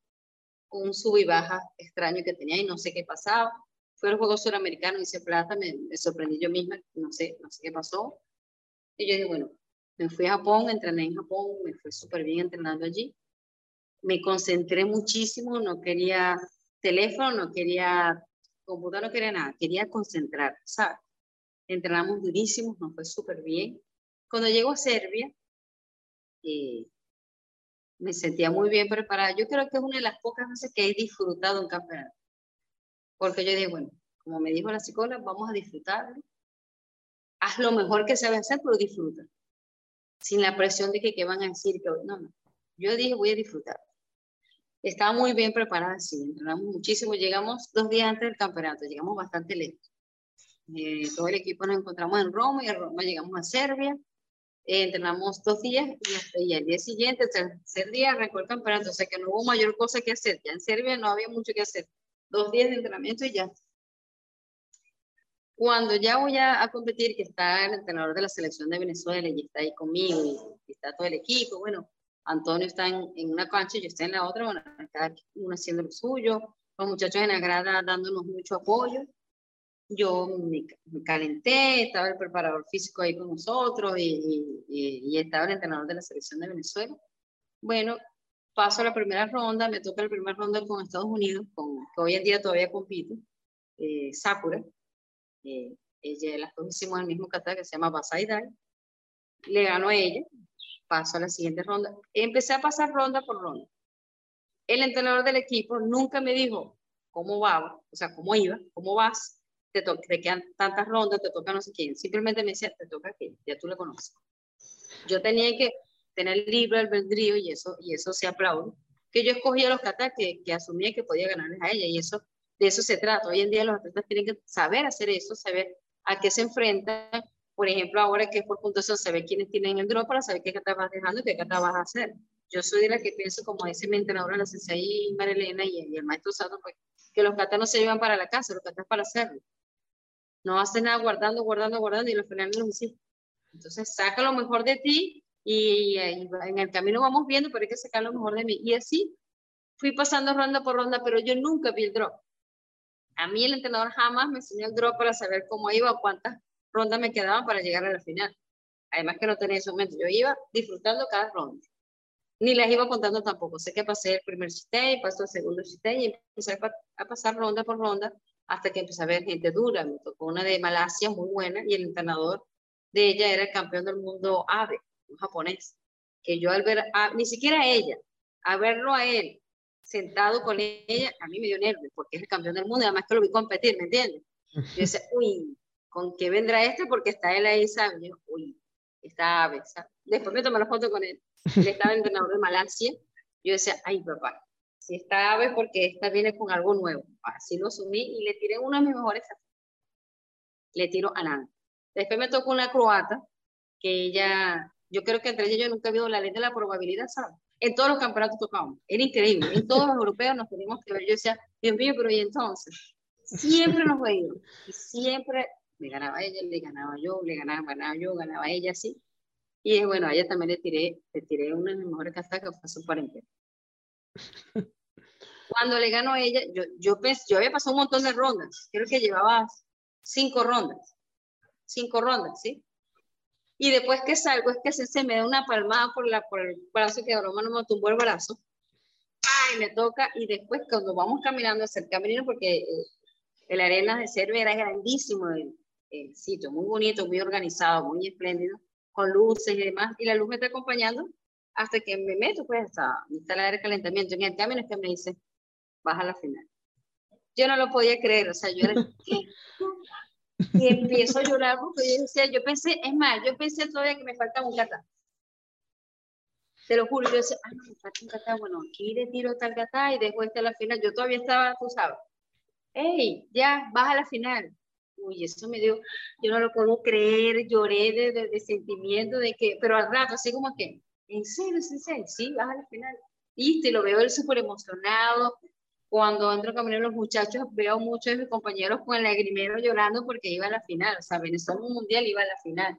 [0.68, 3.52] un sub y baja extraño que tenía y no sé qué pasaba.
[3.94, 7.72] Fue el juego suramericano, hice plata, me, sorprendí yo misma, no sé, no sé qué
[7.72, 8.18] pasó.
[8.98, 9.50] Y yo dije, bueno,
[9.96, 13.16] me fui a Japón, entrené en Japón, me fue súper bien entrenando allí.
[14.02, 16.36] Me concentré muchísimo, no quería
[16.82, 18.22] teléfono, no quería
[18.74, 20.98] computador no quería nada, quería concentrar, ¿sabes?
[21.68, 23.80] Entrenamos durísimos, nos fue súper bien.
[24.28, 25.30] Cuando llego a Serbia,
[26.42, 26.86] eh,
[27.98, 29.34] me sentía muy bien preparada.
[29.36, 32.14] Yo creo que es una de las pocas veces que he disfrutado un campeonato.
[33.16, 36.16] Porque yo dije, bueno, como me dijo la psicóloga, vamos a disfrutarlo.
[37.40, 39.22] Haz lo mejor que sabes hacer, pero disfruta.
[40.20, 42.28] Sin la presión de que, que van a decir que no, no.
[42.76, 43.78] Yo dije, voy a disfrutar.
[44.82, 47.14] Estaba muy bien preparada, sí, entrenamos muchísimo.
[47.14, 49.92] Llegamos dos días antes del campeonato, llegamos bastante lejos.
[50.74, 53.96] Eh, todo el equipo nos encontramos en Roma y en Roma llegamos a Serbia.
[54.64, 55.88] Eh, entrenamos dos días
[56.34, 58.90] y, y al día siguiente, el tercer día, arrancó el campeonato.
[58.90, 60.40] O sea que no hubo mayor cosa que hacer.
[60.44, 61.86] Ya en Serbia no había mucho que hacer.
[62.28, 63.50] Dos días de entrenamiento y ya.
[65.54, 69.44] Cuando ya voy a, competir, que está el entrenador de la selección de Venezuela y
[69.44, 71.88] está ahí conmigo y, está todo el equipo, bueno,
[72.24, 75.82] Antonio está en, una cancha y yo estoy en la otra, bueno, cada uno haciendo
[75.82, 76.40] lo suyo,
[76.78, 79.06] los muchachos en la grada dándonos mucho apoyo
[79.96, 80.66] yo me,
[81.04, 86.02] calenté, estaba el preparador físico ahí con nosotros y, y, estaba el entrenador de la
[86.02, 86.96] selección de Venezuela.
[87.60, 87.96] Bueno,
[88.54, 92.00] paso a la primera ronda, me toca la primera ronda con Estados Unidos, con, que
[92.00, 93.14] hoy en día todavía compito,
[93.78, 94.62] eh, Sakura.
[95.44, 98.42] Eh, ella, las dos hicimos el mismo kata que se llama Basaidai.
[99.46, 100.24] Le gano a ella,
[100.92, 101.96] paso a la siguiente ronda.
[102.12, 103.66] Empecé a pasar ronda por ronda.
[104.66, 106.76] El entrenador del equipo nunca me dijo
[107.10, 109.40] cómo va, o sea, cómo iba, cómo vas,
[109.72, 111.96] te, te quedan tantas rondas, te toca no sé quién.
[111.96, 114.14] Simplemente me decía, te toca aquí, ya tú le conoces.
[115.08, 115.70] Yo tenía que
[116.14, 118.72] tener libre albedrío y eso, y eso se aplaude.
[119.10, 122.22] Que yo escogía los katas que, que asumía que podía ganarles a ella y eso,
[122.58, 123.28] de eso se trata.
[123.28, 125.74] Hoy en día los atletas tienen que saber hacer eso, saber
[126.04, 127.24] a qué se enfrentan.
[127.62, 130.52] Por ejemplo, ahora que es por puntuación, saber quiénes tienen el drop para saber qué
[130.52, 132.12] kata vas dejando y qué kata vas a hacer.
[132.50, 135.96] Yo soy de la que pienso, como dice mi entrenadora, la sensei Marilena y, y
[135.96, 136.74] el maestro Sato, pues,
[137.12, 139.40] que los katas no se llevan para la casa, los katas para hacerlo
[140.44, 142.98] no haces nada guardando, guardando, guardando y al final no lo hiciste.
[143.52, 147.76] Entonces saca lo mejor de ti y, en el camino vamos viendo, pero hay que
[147.76, 148.58] sacar lo mejor de mí.
[148.62, 149.16] Y así
[149.76, 152.12] fui pasando ronda por ronda, pero yo nunca vi el drop.
[153.16, 156.40] A mí el entrenador jamás me enseñó el drop para saber cómo iba, cuántas
[156.72, 158.36] rondas me quedaban para llegar a la final.
[158.90, 159.96] Además que no tenía ese momento.
[160.00, 161.66] Yo iba disfrutando cada ronda.
[162.40, 163.58] Ni las iba contando tampoco.
[163.58, 166.58] Sé que pasé el primer sistema, pasó el segundo sistema y empecé
[166.96, 168.12] a pasar ronda por ronda
[168.48, 169.84] hasta que empecé a ver gente dura.
[169.84, 172.44] Me tocó una de Malasia muy buena y el entrenador
[172.92, 175.76] de ella era el campeón del mundo Abe, un japonés.
[176.22, 177.96] Que yo al ver, a, ni siquiera a ella,
[178.44, 179.40] a verlo a él
[179.82, 182.86] sentado con ella, a mí me dio nervios porque es el campeón del mundo y
[182.86, 184.22] además que lo vi competir, ¿me entiendes?
[184.52, 185.56] Yo decía, uy,
[185.92, 186.86] ¿con qué vendrá este?
[186.86, 187.98] Porque está él ahí, ¿sabes?
[188.00, 188.58] Yo, uy,
[189.02, 189.62] está Abe,
[190.04, 191.22] Después me tomé la foto con él.
[191.56, 192.92] Él estaba entrenador de Malasia.
[193.44, 194.42] Yo decía, ay, papá,
[194.78, 197.04] si esta ave porque esta viene con algo nuevo.
[197.22, 199.22] Así lo asumí y le tiré uno de mis mejores
[200.74, 201.48] Le tiro a nada.
[201.94, 203.22] Después me tocó una croata
[203.78, 206.54] que ella, yo creo que entre ella yo nunca he visto la ley de la
[206.54, 207.36] probabilidad, ¿sabes?
[207.60, 208.78] En todos los campeonatos tocamos.
[208.88, 209.50] Era increíble.
[209.54, 211.02] En todos los europeos nos teníamos que ver.
[211.02, 212.94] Yo decía, Dios mío, pero ¿y entonces?
[213.24, 214.38] Siempre nos veíamos.
[214.66, 215.48] Y siempre
[215.82, 219.02] me ganaba ella, le ganaba yo, le ganaba, ganaba yo, ganaba ella, sí.
[219.64, 222.68] Y bueno, a ella también le tiré, le tiré una de mis mejores que fue
[222.68, 223.26] su parentela.
[225.48, 226.96] Cuando le ganó a ella, yo, yo,
[227.28, 229.46] yo había pasado un montón de rondas, creo que llevaba
[230.02, 230.96] cinco rondas,
[231.66, 232.64] cinco rondas, ¿sí?
[233.58, 236.40] Y después que salgo es que se, se me da una palmada por, la, por
[236.40, 238.38] el brazo que Roma no me tumbó el brazo.
[239.22, 242.86] Ay, me toca y después cuando vamos caminando hacia el camerino, porque eh,
[243.48, 245.54] el arena de Serbia era grandísimo, el,
[246.14, 248.60] sitio, muy bonito, muy organizado, muy espléndido,
[248.92, 251.08] con luces y demás, y la luz me está acompañando
[251.54, 254.14] hasta que me meto pues hasta instalar el calentamiento.
[254.14, 255.16] En el camino es que me dice,
[255.82, 256.48] baja la final.
[257.36, 258.74] Yo no lo podía creer, o sea, yo era,
[259.04, 259.18] ¿qué?
[260.54, 264.02] Y empiezo a llorar porque yo decía, yo pensé, es más, yo pensé todavía que
[264.02, 264.84] me faltaba un kata.
[266.66, 269.36] Te lo juro, yo decía, ah, no, me falta un kata, bueno, aquí le tiro
[269.36, 270.80] tal kata y dejo este a la final.
[270.82, 271.96] Yo todavía estaba, tú sabes,
[272.74, 274.52] hey, ya, baja la final.
[274.96, 275.80] Uy, eso me dio,
[276.22, 280.32] yo no lo puedo creer, lloré de, de sentimiento de que, pero al rato, así
[280.32, 282.04] como que, ¿en serio, en serio?
[282.06, 282.96] Sí, vas a la final.
[283.34, 285.38] Y te lo veo él súper emocionado.
[285.88, 290.04] Cuando entro a caminar los muchachos, veo muchos de mis compañeros con el lagrimero llorando
[290.06, 290.96] porque iba a la final.
[290.98, 292.78] O sea, Venezuela Mundial iba a la final.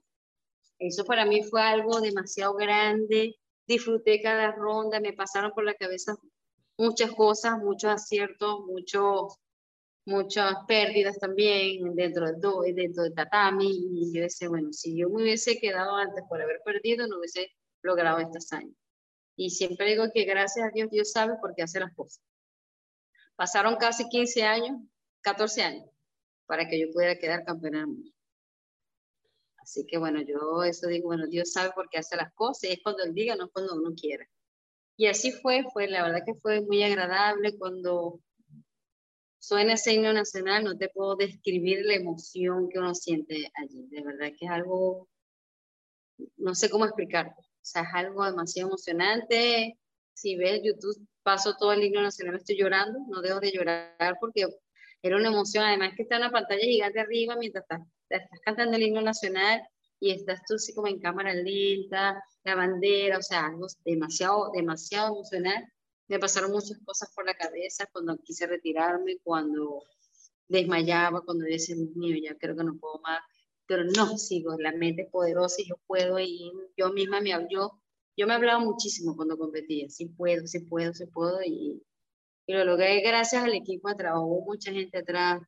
[0.80, 3.36] Eso para mí fue algo demasiado grande.
[3.68, 6.16] Disfruté cada ronda, me pasaron por la cabeza
[6.78, 9.38] muchas cosas, muchos aciertos, muchos
[10.06, 15.24] muchas pérdidas también dentro del, dentro del tatami y yo decía, bueno, si yo me
[15.24, 17.52] hubiese quedado antes por haber perdido, no hubiese
[17.82, 18.76] logrado estas años.
[19.36, 22.24] Y siempre digo que gracias a Dios, Dios sabe por qué hace las cosas.
[23.36, 24.78] Pasaron casi 15 años,
[25.22, 25.90] 14 años,
[26.46, 28.12] para que yo pudiera quedar campeona del mundo.
[29.58, 32.80] Así que bueno, yo eso digo, bueno, Dios sabe por qué hace las cosas, es
[32.84, 34.28] cuando Él diga, no cuando uno quiera.
[34.98, 38.20] Y así fue, fue, la verdad que fue muy agradable cuando
[39.44, 43.88] suena ese himno nacional, no te puedo describir la emoción que uno siente allí.
[43.90, 45.10] De verdad que es algo,
[46.38, 47.42] no sé cómo explicarte.
[47.42, 49.78] O sea, es algo demasiado emocionante.
[50.14, 54.48] si ves YouTube, paso todo el himno nacional, estoy llorando, no dejo de llorar porque
[55.02, 58.78] era una emoción, además que está en una pantalla gigante arriba mientras estás, estás cantando
[58.78, 59.62] el himno nacional
[60.00, 65.16] y estás tú así como en cámara lenta, la bandera, o sea, algo demasiado, demasiado
[65.16, 65.66] emocional.
[66.14, 69.82] Me pasaron muchas cosas por la cabeza cuando quise retirarme, cuando
[70.48, 73.20] desmayaba, cuando decía, mío, ya creo que no puedo más,
[73.66, 77.82] pero no, sigo, la mente es poderosa y yo puedo, y yo misma me yo,
[78.16, 81.84] yo me hablaba muchísimo cuando competía, sí puedo, sí puedo, sí puedo, y,
[82.46, 85.42] y lo logré gracias al equipo de trabajo, mucha gente atrás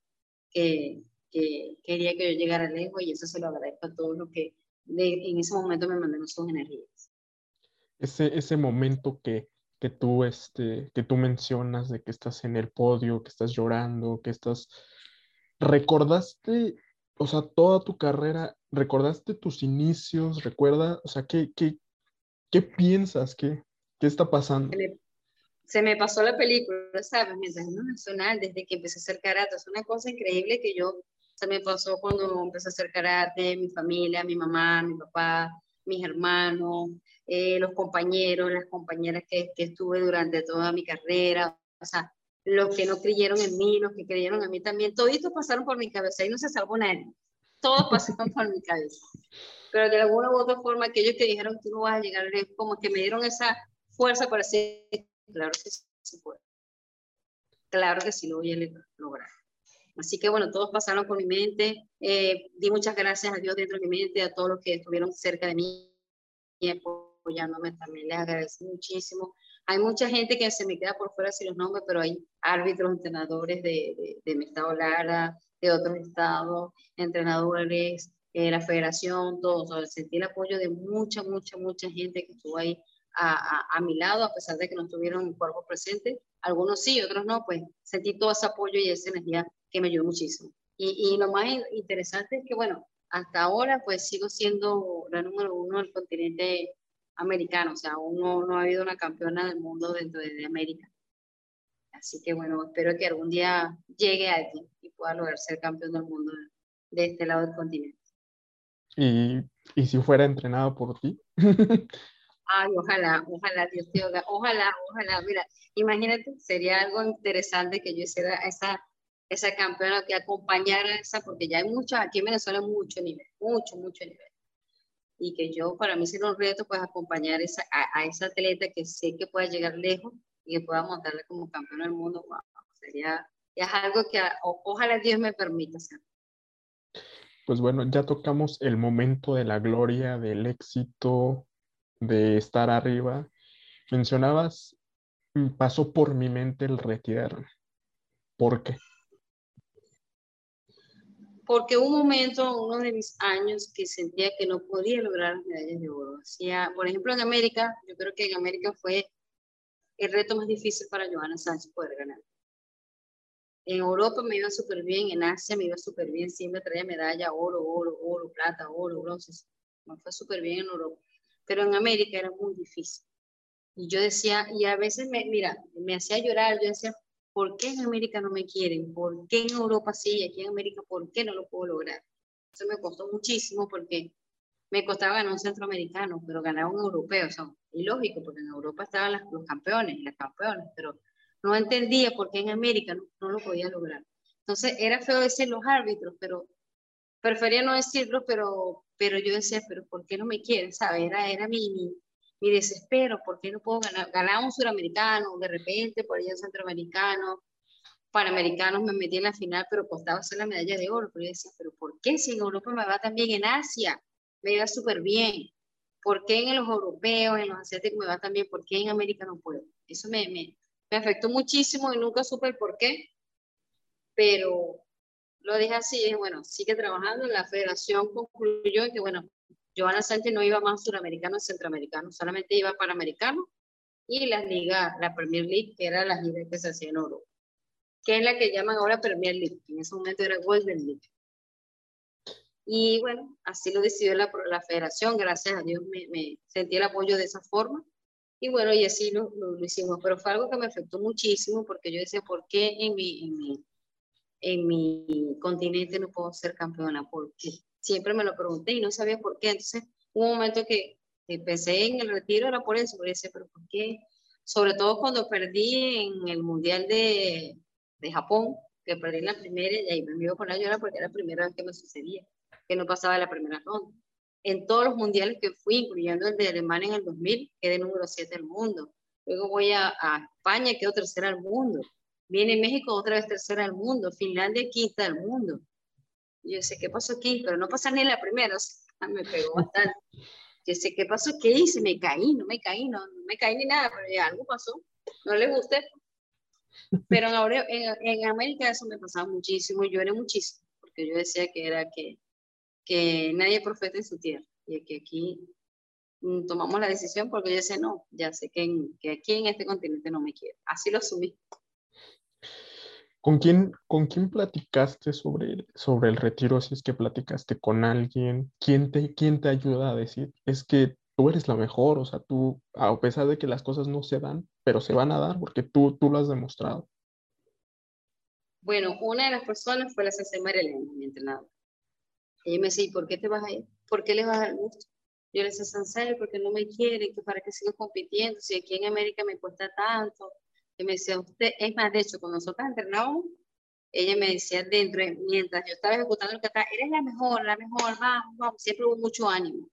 [0.50, 4.32] que, que quería que yo llegara lejos y eso se lo agradezco a todos los
[4.32, 4.56] que
[4.88, 7.12] en ese momento me mandaron sus energías.
[8.00, 9.48] Ese, ese momento que,
[9.80, 14.22] que, tú, este, que tú mencionas de que estás en el podio, que estás llorando,
[14.24, 14.68] que estás...
[15.60, 16.76] ¿Recordaste,
[17.18, 20.44] o sea, toda tu carrera, recordaste tus inicios?
[20.44, 21.78] ¿Recuerda, o sea, qué, qué,
[22.52, 23.36] qué piensas?
[23.36, 23.64] ¿Qué,
[24.00, 24.76] ¿Qué está pasando?
[25.66, 27.36] Se me pasó la película, ¿sabes?
[27.38, 31.02] Mientras no nacional, desde que empecé a hacer karate, es una cosa increíble que yo
[31.34, 35.50] se me pasó cuando empecé a hacer karate, mi familia, mi mamá, mi papá,
[35.86, 36.90] mis hermanos,
[37.28, 42.14] eh, los compañeros, las compañeras que, que, estuve durante toda mi carrera, o sea,
[42.44, 45.78] los que no creyeron en mí, los que creyeron en mí también, toditos pasaron por
[45.78, 47.12] mi cabeza y no se salvó nadie,
[47.60, 49.06] todos pasaron por mi cabeza.
[49.72, 52.80] Pero de alguna u otra forma, aquellos que dijeron que no vas a llegar, como
[52.80, 53.58] que me dieron esa
[53.90, 54.86] fuerza para decir,
[55.34, 56.40] claro que sí puedo.
[57.70, 59.28] Claro que sí lo voy a lograr.
[59.98, 61.90] Así que bueno, todos pasaron por mi mente.
[62.00, 65.12] Eh, di muchas gracias a Dios dentro de mi mente, a todos los que estuvieron
[65.12, 65.92] cerca de mí
[66.60, 66.70] y
[67.26, 68.08] apoyándome también.
[68.08, 69.36] Les agradezco muchísimo.
[69.66, 72.92] Hay mucha gente que se me queda por fuera sin los nombres, pero hay árbitros,
[72.92, 79.92] entrenadores de, de, mi estado Lara, de otros estados, entrenadores, eh, la federación, todos.
[79.92, 82.78] sentí el apoyo de mucha, mucha, mucha gente que estuvo ahí
[83.16, 86.20] a, a, a, mi lado, a pesar de que no estuvieron en cuerpo presente.
[86.42, 90.04] Algunos sí, otros no, pues sentí todo ese apoyo y esa energía que me ayudó
[90.04, 90.52] muchísimo.
[90.78, 95.56] Y, y, lo más interesante es que, bueno, hasta ahora pues sigo siendo la número
[95.56, 96.74] uno del continente
[97.18, 100.90] americano, o sea, aún no, ha habido una campeona del mundo dentro de, América.
[101.92, 105.94] Así que bueno, espero que algún día llegue a ti y pueda lograr ser campeón
[105.94, 106.32] del mundo
[106.92, 108.00] de este lado del continente.
[108.98, 109.42] ¿Y,
[109.76, 111.20] y si fuera entrenado por ti?
[112.48, 115.22] Ay, ojalá, ojalá, Dios te ojalá, ojalá.
[115.26, 118.80] Mira, imagínate, sería algo interesante que yo hiciera esa
[119.30, 123.76] esa campeona que acompañara esa, porque ya hay muchas, aquí en Venezuela mucho nivel, mucho,
[123.78, 124.28] mucho nivel.
[125.18, 128.86] Y que yo, para mí sería un reto, pues acompañar esa, a, esa atleta que
[128.86, 130.14] sé que pueda llegar lejos
[130.44, 132.26] y que pueda montarle como campeona del mundo.
[132.28, 132.40] Wow,
[132.74, 136.00] sería, es algo que ojalá Dios me permita hacer.
[137.46, 141.48] Pues bueno, ya tocamos el momento de la gloria, del éxito,
[142.00, 143.30] de estar arriba.
[143.92, 144.76] Mencionabas,
[145.36, 147.48] mm, pasó por mi mente el retirarme.
[148.36, 148.78] ¿Por qué?
[151.46, 155.90] Porque un momento, uno de mis años, que sentía que no podía lograr medallas de
[155.90, 156.18] oro.
[156.22, 159.06] Hacía, por ejemplo, en América, yo creo que en América fue
[159.98, 162.20] el reto más difícil para Joana Sánchez poder ganar.
[163.66, 167.32] En Europa me iba súper bien, en Asia me iba súper bien, siempre traía medalla,
[167.34, 169.32] oro, oro, oro, plata, oro, bronce.
[169.86, 171.02] Me fue súper bien en Europa.
[171.46, 173.06] Pero en América era muy difícil.
[173.76, 176.94] Y yo decía, y a veces me, mira, me hacía llorar, yo decía,
[177.36, 178.94] ¿Por qué en América no me quieren?
[178.94, 180.24] ¿Por qué en Europa sí?
[180.24, 182.02] Aquí en América, ¿por qué no lo puedo lograr?
[182.54, 184.14] Eso me costó muchísimo porque
[184.72, 187.28] me costaba ganar un centroamericano, pero ganar un europeo.
[187.28, 190.98] O sea, ilógico, porque en Europa estaban los campeones y las campeonas, pero
[191.44, 194.02] no entendía por qué en América no, lo podía lograr.
[194.40, 196.48] Entonces, era feo decir los árbitros, pero
[197.20, 200.72] prefería no decirlo, pero, pero yo decía, pero ¿por qué no me quieren?
[200.72, 201.02] ¿Sabes?
[201.02, 201.94] Era, era mi, mi
[202.40, 204.12] desespero, ¿por qué no puedo ganar?
[204.12, 207.44] Ganar un suramericano, de repente por ahí un centroamericano,
[208.12, 211.10] panamericanos me metí en la final, pero costaba hacer la medalla de oro.
[211.14, 214.02] Pero yo decía, ¿pero por qué si en Europa me va tan bien en Asia?
[214.42, 215.50] Me va súper bien.
[216.04, 218.34] ¿Por qué en los europeos, en los asiáticos me va tan?
[218.50, 219.62] ¿Por qué en América no puedo?
[219.88, 220.56] Eso me, me,
[220.92, 223.10] me afectó muchísimo y nunca supe el por qué,
[224.16, 224.82] pero
[225.42, 229.30] lo dije así, bueno, sigue trabajando, la federación concluyó que, bueno,
[229.76, 233.50] Joana Sánchez no iba más suramericano, centroamericano, solamente iba para americano
[234.08, 237.24] y las ligas, la Premier League, que era la liga que se hacía en oro,
[238.04, 241.02] que es la que llaman ahora Premier League, en ese momento era Golden League.
[242.66, 244.32] Y bueno, así lo decidió la,
[244.68, 247.84] federación, gracias a Dios me, sentí el apoyo de esa forma.
[248.40, 251.92] Y bueno, y así lo, lo, hicimos, pero fue algo que me afectó muchísimo porque
[251.92, 253.64] yo decía, ¿por qué en mi,
[254.42, 257.08] en mi continente no puedo ser campeona?
[257.08, 257.52] ¿Por qué?
[257.86, 259.50] Siempre me lo pregunté y no sabía por qué.
[259.52, 259.84] Entonces,
[260.14, 264.00] un momento que empecé en el retiro, era por eso, por ese, pero ¿por qué?
[264.46, 267.58] sobre todo cuando perdí en el Mundial de,
[267.98, 268.56] de Japón,
[268.86, 271.14] que perdí en la primera y ahí me iba con la llora porque era la
[271.14, 272.26] primera vez que me sucedía,
[272.68, 273.92] que no pasaba la primera ronda.
[274.44, 278.06] En todos los mundiales que fui, incluyendo el de Alemania en el 2000, quedé número
[278.06, 278.94] 7 del mundo.
[279.26, 281.82] Luego voy a, a España, quedo tercera del mundo.
[282.28, 284.12] Viene México otra vez tercera del mundo.
[284.12, 285.62] Finlandia quinta del mundo.
[286.46, 287.42] Yo sé, ¿qué pasó aquí?
[287.44, 288.56] Pero no pasa ni en la primera.
[288.56, 289.94] O sea, me pegó bastante.
[290.68, 291.32] Yo sé, ¿qué pasó?
[291.42, 291.82] ¿Qué hice?
[291.82, 294.82] Me caí, no me caí, no, no me caí ni nada, pero ya algo pasó.
[295.26, 295.86] No le gusté.
[297.08, 301.68] Pero en, en, América eso me pasaba muchísimo y lloré muchísimo, porque yo decía que
[301.68, 302.18] era que,
[302.84, 305.40] que nadie profeta en su tierra y que aquí
[306.22, 308.68] mm, tomamos la decisión porque yo decía, no, ya sé que,
[309.00, 310.58] que aquí en este continente no me quiero.
[310.66, 311.38] Así lo asumí.
[313.26, 316.62] ¿Con quién, ¿Con quién platicaste sobre, sobre el retiro?
[316.62, 320.32] Si es que platicaste con alguien, ¿quién te, ¿quién te ayuda a decir?
[320.46, 323.88] Es que tú eres la mejor, o sea, tú, a pesar de que las cosas
[323.88, 326.88] no se dan, pero se van a dar porque tú, tú lo has demostrado.
[328.62, 331.50] Bueno, una de las personas fue la CC Marilena, mi entrenadora.
[332.44, 333.66] Ella me decía, ¿y por qué te vas a ir?
[333.90, 334.86] ¿Por qué les vas a gusto?
[335.34, 338.76] Yo le decía, Sansay, porque no me quieren, que para qué sigo compitiendo, si aquí
[338.76, 340.32] en América me cuesta tanto.
[340.78, 343.26] Y me decía, usted, es más, de hecho, cuando nosotros entrenábamos,
[343.96, 347.98] ella me decía dentro, mientras yo estaba ejecutando el kata, eres la mejor, la mejor,
[347.98, 349.70] vamos, vamos, siempre hubo mucho ánimo.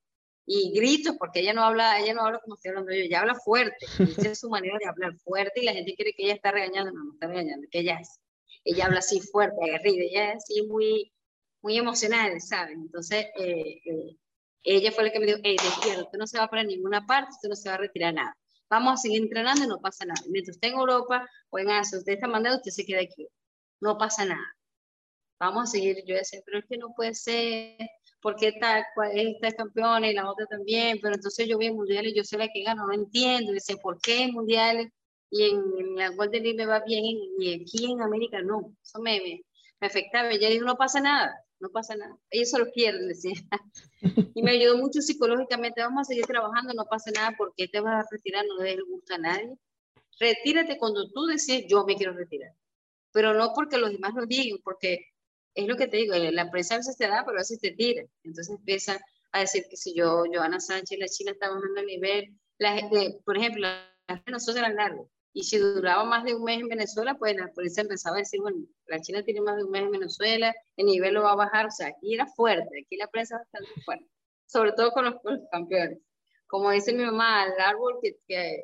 [0.46, 3.34] Y gritos, porque ella no habla, ella no habla como estoy hablando yo, ella habla
[3.34, 6.52] fuerte, esa es su manera de hablar fuerte y la gente cree que ella está
[6.52, 8.20] regañando, no, no está regañando, que ella es,
[8.64, 11.12] ella habla así fuerte, aguerrida, ella es así muy,
[11.62, 12.76] muy emocional, ¿sabes?
[12.76, 14.16] Entonces, eh, eh,
[14.64, 17.30] ella fue la que me dijo, hey, despierta, usted no se va para ninguna parte,
[17.32, 18.36] usted no se va a retirar nada,
[18.72, 21.98] vamos a seguir entrenando y no pasa nada, mientras usted en Europa o en Asia,
[21.98, 23.28] usted está mandando, usted se queda aquí,
[23.80, 24.56] no pasa nada,
[25.38, 27.76] vamos a seguir, yo decía, pero es que no puede ser,
[28.22, 28.78] porque esta,
[29.12, 32.38] esta es campeona y la otra también, pero entonces yo vi en mundiales, yo soy
[32.38, 34.88] la que gano, no entiendo, dice, ¿por qué en mundiales
[35.30, 37.04] y en, la Golden League me va bien
[37.38, 38.74] y aquí en América no?
[38.82, 39.42] Eso me, me,
[39.80, 40.30] me afectaba.
[40.30, 42.18] Ella dijo, no pasa nada, no pasa nada.
[42.30, 43.34] Ellos solo quieren, decía.
[44.34, 48.04] y me ayudó mucho psicológicamente, vamos a seguir trabajando, no pasa nada, porque te vas
[48.04, 49.56] a retirar, no le des gusto a nadie.
[50.18, 52.52] Retírate cuando tú decides, yo me quiero retirar.
[53.12, 55.06] Pero no porque los demás lo digan, porque
[55.54, 57.70] es lo que te digo, la prensa a veces te da, pero a veces te
[57.70, 58.04] tira.
[58.24, 59.00] Entonces empieza
[59.30, 62.36] a decir que si yo, Joana Sánchez, la China está bajando el nivel,
[63.24, 65.08] por ejemplo, la gente largos.
[65.34, 68.40] Y si duraba más de un mes en Venezuela, pues la prensa empezaba a decir,
[68.40, 71.36] bueno, la China tiene más de un mes en Venezuela, el nivel lo va a
[71.36, 71.66] bajar.
[71.66, 74.06] O sea, aquí era fuerte, aquí la prensa bastante fuerte,
[74.46, 75.14] sobre todo con los,
[75.50, 75.98] campeones.
[76.46, 78.62] Como dice mi mamá, al árbol que, que,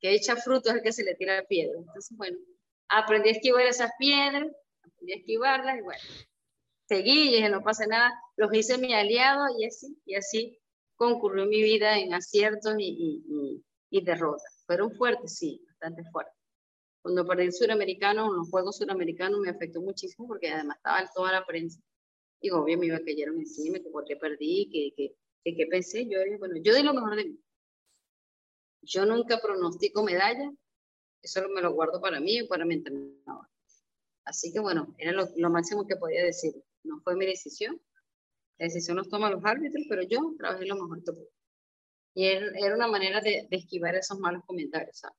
[0.00, 1.78] que echa frutos es el que se le tira piedra.
[1.78, 2.36] Entonces, bueno,
[2.88, 4.50] aprendí a esquivar esas piedras,
[5.00, 6.00] y esquivarlas y bueno,
[6.86, 10.58] seguí y dije, no pasa nada, los hice mi aliado y así, y así
[10.96, 14.64] concurrió mi vida en aciertos y, y, y, derrotas.
[14.66, 16.34] Fueron fuertes, sí, bastante fuertes.
[17.02, 21.32] Cuando perdí el suramericano, en los Juegos Suramericanos me afectó muchísimo porque además estaba toda
[21.32, 21.80] la prensa.
[22.40, 25.14] Y obvio me iba a cayeron encima, que por qué perdí, que,
[25.44, 26.08] que, que, pensé.
[26.08, 27.40] Yo dije, bueno, yo di lo mejor de mí.
[28.82, 30.52] Yo nunca pronostico medalla,
[31.22, 33.48] eso me lo guardo para mí y para mi entrenador.
[34.24, 36.52] Así que bueno, era lo, máximo que podía decir.
[36.82, 37.80] No fue mi decisión.
[38.58, 41.30] La decisión nos toma los árbitros, pero yo trabajé lo mejor que pude.
[42.14, 45.16] Y era una manera de, esquivar esos malos comentarios, ¿sabes?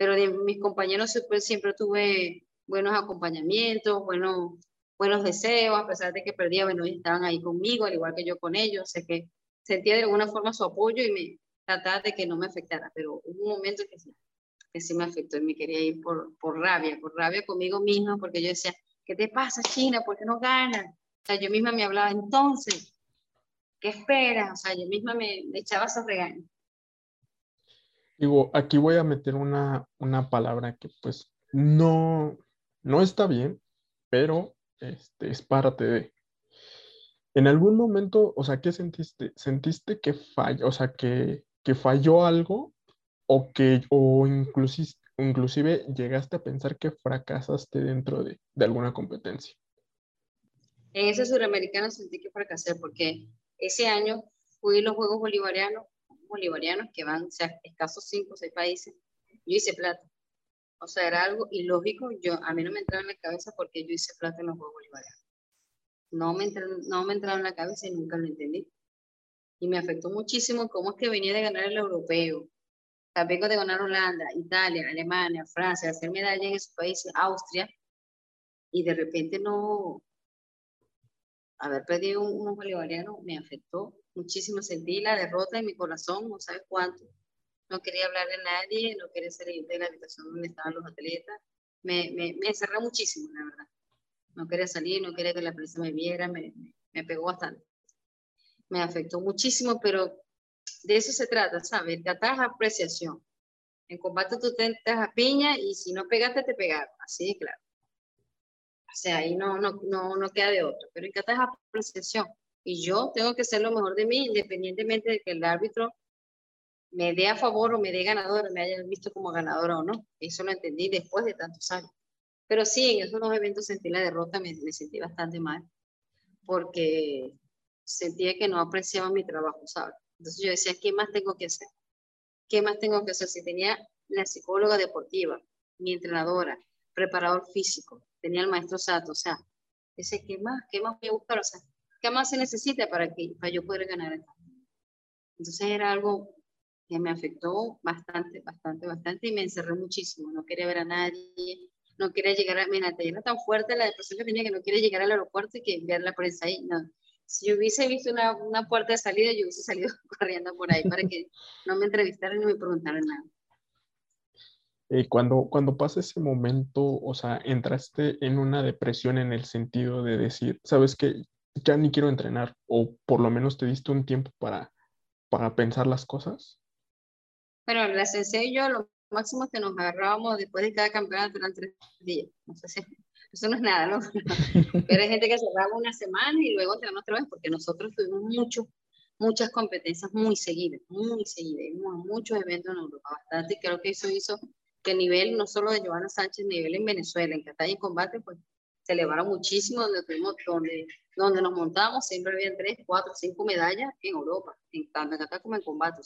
[0.00, 4.52] Pero de mis compañeros siempre, siempre tuve buenos acompañamientos, buenos,
[4.96, 8.38] buenos deseos, a pesar de que perdía, bueno, estaban ahí conmigo, al igual que yo
[8.38, 8.90] con ellos.
[8.90, 9.28] Sé que
[9.62, 13.20] sentía de alguna forma su apoyo y me trataba de que no me afectara, pero
[13.24, 14.16] hubo un momento que sí,
[14.72, 18.16] que sí me afectó y me quería ir por, por rabia, por rabia conmigo misma,
[18.16, 18.72] porque yo decía,
[19.04, 20.00] ¿qué te pasa, China?
[20.06, 20.86] ¿Por qué no ganas?
[20.86, 22.94] O sea, yo misma me hablaba, entonces,
[23.78, 24.52] ¿qué esperas?
[24.52, 26.46] O sea, yo misma me, echaba esos regaños.
[28.20, 32.36] Digo, aquí voy a meter una, una palabra que pues no,
[32.82, 33.62] no está bien,
[34.10, 36.12] pero este, es parte de...
[37.32, 39.32] En algún momento, o sea, ¿qué sentiste?
[39.36, 42.74] ¿Sentiste que falló, o sea, que, que falló algo
[43.26, 49.56] o que o inclusive, inclusive llegaste a pensar que fracasaste dentro de, de alguna competencia?
[50.92, 54.24] En ese suramericano sentí que fracasé porque ese año
[54.60, 55.86] fui los Juegos Bolivarianos,
[56.30, 58.94] bolivarianos que van, o sea, escasos cinco o seis países,
[59.28, 60.02] yo hice plata.
[60.80, 63.82] O sea, era algo ilógico, yo, a mí no me entraba en la cabeza porque
[63.82, 65.24] yo hice plata en los Juegos Bolivarianos.
[66.12, 68.66] No me, entraba, no me entraba en la cabeza y nunca lo entendí.
[69.60, 72.48] Y me afectó muchísimo cómo es que venía de ganar el europeo,
[73.28, 77.68] vengo de ganar Holanda, Italia, Alemania, Francia, hacer medalla en esos países, Austria,
[78.70, 80.02] y de repente no,
[81.58, 86.62] haber perdido unos bolivarianos me afectó muchísimo, sentí la derrota en mi corazón, no sabes
[86.68, 87.04] cuánto,
[87.70, 91.40] no quería hablarle a nadie, no quería salir de la habitación donde estaban los atletas.
[91.82, 93.64] Me, me, encerré muchísimo, la verdad.
[94.34, 96.52] No quería salir, no quería que la prensa me viera, me,
[96.92, 97.64] me pegó bastante.
[98.68, 100.20] Me afectó muchísimo, pero
[100.82, 102.02] de eso se trata, ¿sabes?
[102.02, 103.24] Tratar apreciación.
[103.88, 106.92] En combate tú te a piña y si no pegaste, te pegaron.
[106.98, 107.58] Así de claro.
[108.86, 110.88] O sea, ahí no, no, no, no queda de otro.
[110.92, 112.26] Pero en kata es apreciación.
[112.64, 115.92] Y yo tengo que ser lo mejor de mí, independientemente de que el árbitro
[116.92, 120.06] me dé a favor o me dé ganador, me hayan visto como ganadora o no.
[120.18, 121.90] Eso lo entendí después de tantos años.
[122.48, 125.62] Pero sí, en esos dos eventos sentí la derrota, me, sentí bastante mal,
[126.44, 127.32] porque
[127.84, 129.94] sentía que no apreciaba mi trabajo, ¿sabes?
[130.18, 131.68] Entonces yo decía, ¿qué más tengo que hacer?
[132.48, 133.28] ¿Qué más tengo que hacer?
[133.28, 135.40] Si tenía la psicóloga deportiva,
[135.78, 136.58] mi entrenadora,
[136.92, 139.38] preparador físico, tenía el maestro Sato, o sea,
[139.96, 140.62] ese, ¿qué más?
[140.70, 141.12] ¿Qué más voy a?
[141.12, 141.60] O sea,
[142.00, 144.12] ¿qué más se necesita para que para yo poder ganar
[145.38, 146.34] Entonces era algo
[146.88, 150.32] que me afectó bastante, bastante, bastante y me encerré muchísimo.
[150.32, 152.66] No quería ver a nadie, no quería llegar a...
[152.66, 155.62] Mira, era tan fuerte la depresión que tenía que no quería llegar al aeropuerto y
[155.62, 156.62] que ver la prensa ahí.
[156.62, 156.78] No.
[157.26, 159.88] Si yo hubiese visto una, una puerta de salida, yo hubiese salido
[160.18, 161.28] corriendo por ahí para que
[161.66, 163.24] no me entrevistaran ni me preguntaran nada.
[164.88, 170.02] Eh, cuando, cuando pasa ese momento, o sea, entraste en una depresión en el sentido
[170.02, 171.22] de decir, sabes que
[171.54, 174.72] ya ni quiero entrenar, o por lo menos te diste un tiempo para,
[175.28, 176.58] para pensar las cosas.
[177.66, 181.54] Bueno, la sensei y yo lo máximo que nos agarrábamos después de cada campeonato eran
[181.54, 182.28] tres días.
[182.46, 182.80] No sé si,
[183.32, 184.00] eso no es nada, ¿no?
[184.88, 188.22] Pero hay gente que cerraba una semana y luego entran otra vez, porque nosotros tuvimos
[188.22, 188.68] mucho,
[189.18, 191.80] muchas competencias muy seguidas, muy seguidas.
[192.06, 193.54] muchos eventos en Europa, bastante.
[193.54, 194.38] Y creo que eso hizo
[194.82, 198.20] que el nivel, no solo de Joana Sánchez, nivel en Venezuela, en Qatar y combate,
[198.20, 198.38] pues
[198.90, 203.88] se elevaron muchísimo, donde, tuvimos, donde, donde nos montamos, siempre había tres, cuatro, cinco medallas
[204.02, 206.02] en Europa, en, tanto en Qatar como en combate.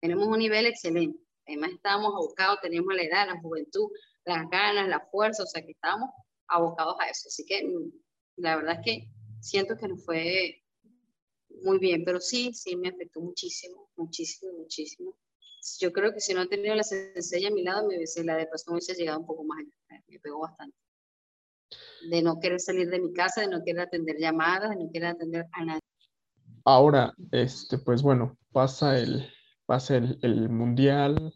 [0.00, 1.18] Tenemos un nivel excelente.
[1.46, 3.88] Además, estábamos abocados, teníamos la edad, la juventud,
[4.24, 6.10] las ganas, la fuerza, o sea, que estábamos
[6.46, 7.26] abocados a eso.
[7.26, 7.92] Así que mm,
[8.36, 9.08] la verdad es que
[9.40, 10.62] siento que nos fue
[11.64, 15.16] muy bien, pero sí, sí me afectó muchísimo, muchísimo, muchísimo
[15.78, 18.74] yo creo que si no he tenido la sensei a mi lado, me la depresión
[18.74, 20.02] hubiese llegado un poco más allá.
[20.08, 20.76] Me pegó bastante.
[22.08, 25.10] De no querer salir de mi casa, de no querer atender llamadas, de no querer
[25.10, 25.80] atender a nadie.
[26.64, 29.28] Ahora, este, pues bueno, pasa el,
[29.66, 31.34] pasa el, el mundial,